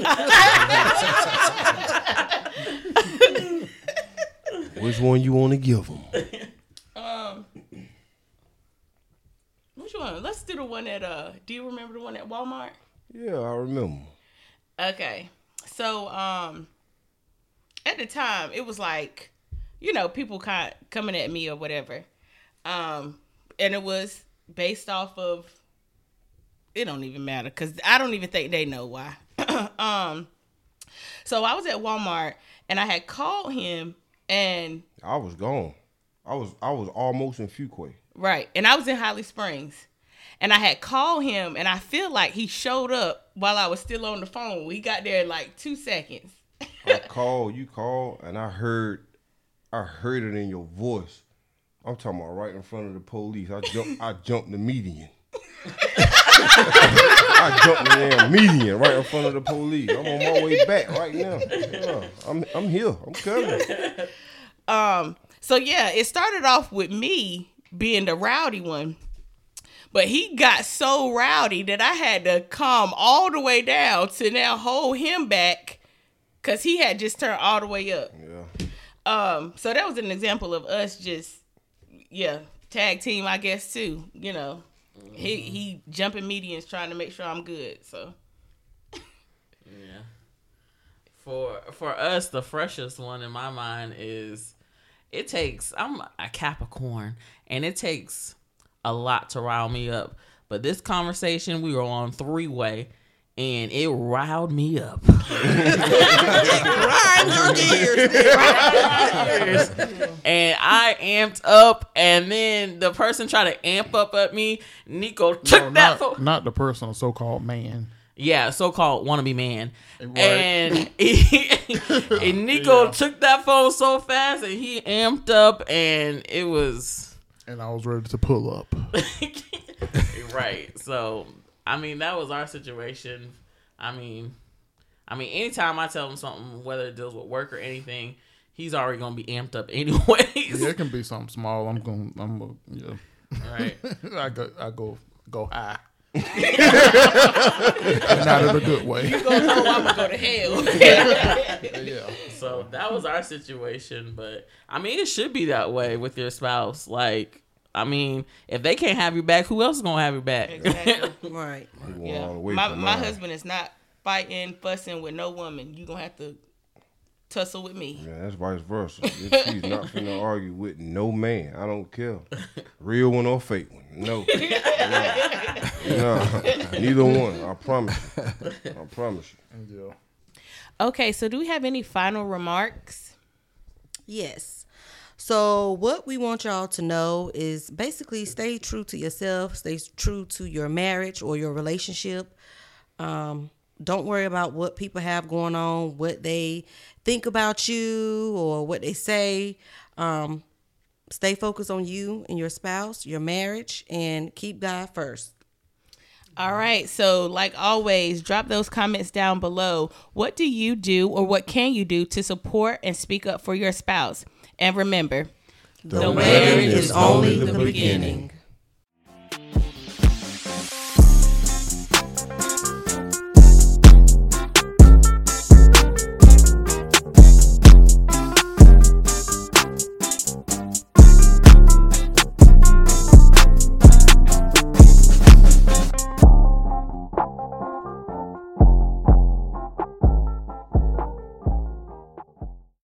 Which 4.80 5.00
one 5.00 5.20
you 5.20 5.32
want 5.32 5.52
to 5.52 5.56
give 5.56 5.86
them? 5.86 6.00
Which 9.92 10.00
one? 10.00 10.22
Let's 10.22 10.42
do 10.42 10.54
the 10.54 10.64
one 10.64 10.86
at 10.86 11.02
uh. 11.02 11.32
Do 11.44 11.54
you 11.54 11.66
remember 11.66 11.94
the 11.94 12.00
one 12.00 12.16
at 12.16 12.28
Walmart? 12.28 12.70
Yeah, 13.12 13.38
I 13.38 13.54
remember. 13.56 14.04
Okay. 14.78 15.28
So 15.66 16.08
um 16.08 16.66
at 17.84 17.98
the 17.98 18.06
time 18.06 18.50
it 18.54 18.64
was 18.64 18.78
like, 18.78 19.30
you 19.80 19.92
know, 19.92 20.08
people 20.08 20.38
kind 20.38 20.72
of 20.72 20.90
coming 20.90 21.16
at 21.16 21.30
me 21.30 21.50
or 21.50 21.56
whatever. 21.56 22.04
Um 22.64 23.18
and 23.58 23.74
it 23.74 23.82
was 23.82 24.24
based 24.52 24.88
off 24.88 25.18
of 25.18 25.46
it 26.74 26.86
don't 26.86 27.04
even 27.04 27.24
matter 27.24 27.50
cuz 27.50 27.74
I 27.84 27.98
don't 27.98 28.14
even 28.14 28.30
think 28.30 28.50
they 28.50 28.64
know 28.64 28.86
why. 28.86 29.14
um 29.78 30.26
so 31.24 31.44
I 31.44 31.54
was 31.54 31.66
at 31.66 31.76
Walmart 31.76 32.34
and 32.68 32.80
I 32.80 32.86
had 32.86 33.06
called 33.06 33.52
him 33.52 33.94
and 34.28 34.84
I 35.02 35.16
was 35.16 35.34
gone. 35.34 35.74
I 36.24 36.34
was 36.34 36.54
I 36.62 36.70
was 36.70 36.88
almost 36.88 37.40
in 37.40 37.48
Fuquay. 37.48 37.94
Right. 38.14 38.48
And 38.54 38.66
I 38.66 38.76
was 38.76 38.88
in 38.88 38.96
Holly 38.96 39.22
Springs. 39.22 39.86
And 40.40 40.52
I 40.52 40.58
had 40.58 40.80
called 40.80 41.22
him 41.22 41.56
and 41.56 41.68
I 41.68 41.78
feel 41.78 42.10
like 42.10 42.32
he 42.32 42.48
showed 42.48 42.90
up 42.90 43.30
while 43.34 43.56
I 43.56 43.68
was 43.68 43.78
still 43.78 44.04
on 44.04 44.18
the 44.18 44.26
phone. 44.26 44.66
We 44.66 44.80
got 44.80 45.04
there 45.04 45.22
in 45.22 45.28
like 45.28 45.56
two 45.56 45.76
seconds. 45.76 46.32
I 46.84 46.98
called, 47.08 47.54
you 47.54 47.66
called, 47.66 48.20
and 48.24 48.36
I 48.36 48.48
heard, 48.48 49.06
I 49.72 49.82
heard 49.82 50.24
it 50.24 50.34
in 50.36 50.48
your 50.48 50.64
voice. 50.64 51.22
I'm 51.84 51.94
talking 51.94 52.20
about 52.20 52.32
right 52.32 52.54
in 52.54 52.62
front 52.62 52.88
of 52.88 52.94
the 52.94 53.00
police. 53.00 53.50
I 53.50 53.60
jumped, 53.60 54.02
I 54.02 54.14
jumped 54.14 54.50
the 54.50 54.58
median. 54.58 55.08
I 55.64 57.60
jumped 57.64 57.84
the 57.84 57.96
damn 57.96 58.32
median 58.32 58.78
right 58.78 58.94
in 58.94 59.04
front 59.04 59.26
of 59.26 59.34
the 59.34 59.40
police. 59.40 59.90
I'm 59.90 60.06
on 60.06 60.18
my 60.18 60.42
way 60.42 60.64
back 60.64 60.90
right 60.90 61.14
now. 61.14 61.38
Yeah, 61.38 62.04
I'm, 62.26 62.44
I'm 62.54 62.68
here. 62.68 62.96
I'm 63.06 63.12
coming. 63.12 63.60
Um, 64.68 65.16
so 65.40 65.56
yeah, 65.56 65.90
it 65.90 66.06
started 66.06 66.44
off 66.44 66.70
with 66.72 66.90
me 66.90 67.51
being 67.76 68.04
the 68.04 68.14
rowdy 68.14 68.60
one. 68.60 68.96
But 69.92 70.06
he 70.06 70.34
got 70.36 70.64
so 70.64 71.12
rowdy 71.12 71.62
that 71.64 71.80
I 71.80 71.92
had 71.92 72.24
to 72.24 72.40
calm 72.40 72.94
all 72.96 73.30
the 73.30 73.40
way 73.40 73.60
down 73.60 74.08
to 74.10 74.30
now 74.30 74.56
hold 74.56 74.96
him 74.96 75.28
back 75.28 75.80
because 76.40 76.62
he 76.62 76.78
had 76.78 76.98
just 76.98 77.20
turned 77.20 77.40
all 77.40 77.60
the 77.60 77.66
way 77.66 77.92
up. 77.92 78.10
Yeah. 78.18 78.66
Um, 79.04 79.52
so 79.56 79.74
that 79.74 79.86
was 79.86 79.98
an 79.98 80.10
example 80.10 80.54
of 80.54 80.64
us 80.64 80.96
just, 80.96 81.36
yeah, 82.10 82.38
tag 82.70 83.00
team, 83.00 83.26
I 83.26 83.36
guess 83.36 83.72
too. 83.72 84.04
You 84.14 84.32
know, 84.32 84.62
he 85.12 85.36
he 85.36 85.82
jumping 85.90 86.24
medians 86.24 86.68
trying 86.68 86.88
to 86.90 86.96
make 86.96 87.12
sure 87.12 87.26
I'm 87.26 87.44
good. 87.44 87.84
So 87.84 88.14
Yeah. 88.94 90.02
For 91.18 91.60
for 91.72 91.96
us, 91.96 92.28
the 92.28 92.42
freshest 92.42 92.98
one 92.98 93.22
in 93.22 93.30
my 93.30 93.50
mind 93.50 93.94
is 93.98 94.54
it 95.12 95.28
takes 95.28 95.72
I'm 95.76 96.00
a 96.00 96.28
Capricorn 96.32 97.16
and 97.46 97.64
it 97.64 97.76
takes 97.76 98.34
a 98.84 98.92
lot 98.92 99.30
to 99.30 99.40
rile 99.40 99.68
me 99.68 99.88
up. 99.90 100.16
But 100.48 100.62
this 100.62 100.80
conversation 100.80 101.62
we 101.62 101.74
were 101.74 101.82
on 101.82 102.10
three 102.12 102.46
way 102.48 102.88
and 103.38 103.70
it 103.72 103.88
riled 103.90 104.52
me 104.52 104.78
up. 104.80 105.02
and 110.24 110.56
I 110.60 110.96
amped 111.00 111.40
up 111.44 111.90
and 111.96 112.30
then 112.30 112.78
the 112.78 112.92
person 112.92 113.28
tried 113.28 113.52
to 113.52 113.66
amp 113.66 113.94
up 113.94 114.14
at 114.14 114.34
me. 114.34 114.60
Nico 114.86 115.34
took 115.34 115.62
No, 115.64 115.70
that 115.70 115.74
not, 115.74 115.98
fo- 115.98 116.22
not 116.22 116.44
the 116.44 116.52
person, 116.52 116.92
so 116.94 117.12
called 117.12 117.44
man. 117.44 117.88
Yeah, 118.16 118.50
so-called 118.50 119.06
wannabe 119.06 119.34
man. 119.34 119.72
Right. 120.00 120.18
And, 120.18 120.90
he, 120.98 121.50
and 121.88 122.46
Nico 122.46 122.84
Yeah. 122.84 122.90
took 122.90 123.20
that 123.20 123.44
phone 123.44 123.70
so 123.72 123.98
fast 124.00 124.44
and 124.44 124.52
he 124.52 124.80
amped 124.82 125.30
up 125.30 125.62
and 125.68 126.22
it 126.28 126.44
was 126.44 127.14
And 127.46 127.60
I 127.62 127.70
was 127.70 127.86
ready 127.86 128.08
to 128.08 128.18
pull 128.18 128.52
up. 128.54 128.74
right. 130.34 130.76
So, 130.78 131.26
I 131.66 131.76
mean, 131.76 131.98
that 131.98 132.16
was 132.18 132.30
our 132.30 132.46
situation. 132.46 133.32
I 133.78 133.92
mean, 133.96 134.34
I 135.08 135.14
mean, 135.16 135.30
anytime 135.32 135.78
I 135.78 135.86
tell 135.88 136.08
him 136.10 136.16
something, 136.16 136.64
whether 136.64 136.86
it 136.88 136.96
deals 136.96 137.14
with 137.14 137.26
work 137.26 137.52
or 137.52 137.58
anything, 137.58 138.16
he's 138.52 138.74
already 138.74 138.98
gonna 138.98 139.14
be 139.16 139.24
amped 139.24 139.56
up 139.56 139.70
anyways. 139.72 140.60
Yeah, 140.60 140.68
it 140.68 140.76
can 140.76 140.88
be 140.88 141.02
something 141.02 141.28
small. 141.28 141.68
I'm 141.68 141.80
gonna, 141.80 142.10
I'm. 142.18 142.38
gonna, 142.38 142.54
yeah. 142.70 142.94
Right. 143.50 143.76
I 144.16 144.28
go. 144.28 144.50
I 144.58 144.70
go. 144.70 144.98
Go 145.30 145.46
high. 145.50 145.78
Not 146.14 146.26
in 148.44 148.56
a 148.56 148.60
good 148.60 148.86
way. 148.86 149.08
you 149.08 149.22
gonna 149.22 149.46
know 149.46 149.64
I'm 149.66 149.84
gonna 149.84 149.96
go 149.96 150.08
to 150.08 150.16
hell. 150.16 150.62
Yeah. 151.82 152.10
So 152.36 152.66
that 152.70 152.92
was 152.92 153.04
our 153.04 153.22
situation, 153.22 154.12
but 154.16 154.48
I 154.68 154.78
mean, 154.78 154.98
it 154.98 155.06
should 155.06 155.32
be 155.32 155.46
that 155.46 155.72
way 155.72 155.96
with 155.96 156.18
your 156.18 156.30
spouse. 156.30 156.86
Like, 156.88 157.42
I 157.74 157.84
mean, 157.84 158.24
if 158.48 158.62
they 158.62 158.74
can't 158.74 158.98
have 158.98 159.16
you 159.16 159.22
back, 159.22 159.46
who 159.46 159.62
else 159.62 159.76
is 159.76 159.82
gonna 159.82 160.02
have 160.02 160.14
you 160.14 160.20
back? 160.20 160.50
Exactly. 160.50 161.10
Right. 161.30 161.68
Yeah. 161.98 162.24
all 162.26 162.34
the 162.34 162.40
way 162.40 162.54
My 162.54 162.74
my 162.74 162.96
husband 162.96 163.32
is 163.32 163.44
not 163.44 163.72
fighting, 164.04 164.54
fussing 164.60 165.00
with 165.02 165.14
no 165.14 165.30
woman. 165.30 165.72
You 165.74 165.86
gonna 165.86 166.02
have 166.02 166.16
to 166.16 166.36
tussle 167.32 167.62
with 167.62 167.74
me. 167.74 168.00
Yeah, 168.06 168.22
that's 168.22 168.34
vice 168.34 168.60
versa. 168.60 169.02
If 169.04 169.44
She's 169.46 169.62
not 169.62 169.86
finna 169.86 170.20
argue 170.20 170.52
with 170.52 170.78
no 170.78 171.10
man. 171.10 171.56
I 171.56 171.66
don't 171.66 171.90
care. 171.90 172.20
Real 172.80 173.10
one 173.10 173.26
or 173.26 173.40
fake 173.40 173.72
one. 173.72 173.84
No. 173.96 174.24
no. 174.38 175.14
No. 175.88 176.42
Neither 176.72 177.04
one. 177.04 177.42
I 177.42 177.54
promise 177.54 178.16
you. 178.16 178.70
I 178.70 178.84
promise 178.90 179.34
you. 179.68 179.76
Yeah. 179.78 179.94
Okay, 180.86 181.12
so 181.12 181.28
do 181.28 181.38
we 181.38 181.46
have 181.46 181.64
any 181.64 181.82
final 181.82 182.24
remarks? 182.26 183.14
Yes. 184.06 184.66
So 185.16 185.72
what 185.72 186.06
we 186.06 186.18
want 186.18 186.44
y'all 186.44 186.66
to 186.68 186.82
know 186.82 187.30
is 187.34 187.70
basically 187.70 188.24
stay 188.24 188.58
true 188.58 188.82
to 188.84 188.98
yourself, 188.98 189.56
stay 189.56 189.78
true 189.96 190.24
to 190.26 190.46
your 190.46 190.68
marriage 190.68 191.22
or 191.22 191.36
your 191.36 191.52
relationship. 191.52 192.36
Um, 192.98 193.50
don't 193.82 194.06
worry 194.06 194.24
about 194.24 194.52
what 194.52 194.76
people 194.76 195.00
have 195.00 195.28
going 195.28 195.54
on, 195.54 195.96
what 195.96 196.22
they 196.22 196.64
think 197.04 197.26
about 197.26 197.68
you 197.68 198.34
or 198.36 198.66
what 198.66 198.82
they 198.82 198.92
say. 198.92 199.58
Um, 199.96 200.42
stay 201.10 201.34
focused 201.34 201.70
on 201.70 201.84
you 201.84 202.24
and 202.28 202.38
your 202.38 202.48
spouse, 202.48 203.04
your 203.06 203.20
marriage, 203.20 203.84
and 203.90 204.34
keep 204.34 204.60
God 204.60 204.90
first. 204.94 205.32
All 206.34 206.54
right, 206.54 206.88
so 206.88 207.26
like 207.26 207.52
always, 207.58 208.22
drop 208.22 208.48
those 208.48 208.70
comments 208.70 209.10
down 209.10 209.38
below. 209.38 209.90
What 210.14 210.34
do 210.34 210.48
you 210.48 210.74
do 210.76 211.06
or 211.08 211.26
what 211.26 211.46
can 211.46 211.74
you 211.74 211.84
do 211.84 212.06
to 212.06 212.22
support 212.22 212.80
and 212.82 212.96
speak 212.96 213.26
up 213.26 213.42
for 213.42 213.54
your 213.54 213.72
spouse? 213.72 214.24
And 214.58 214.74
remember, 214.74 215.26
The 215.84 216.10
wedding 216.10 216.70
is 216.70 216.90
only 216.90 217.38
the 217.38 217.52
beginning. 217.52 218.30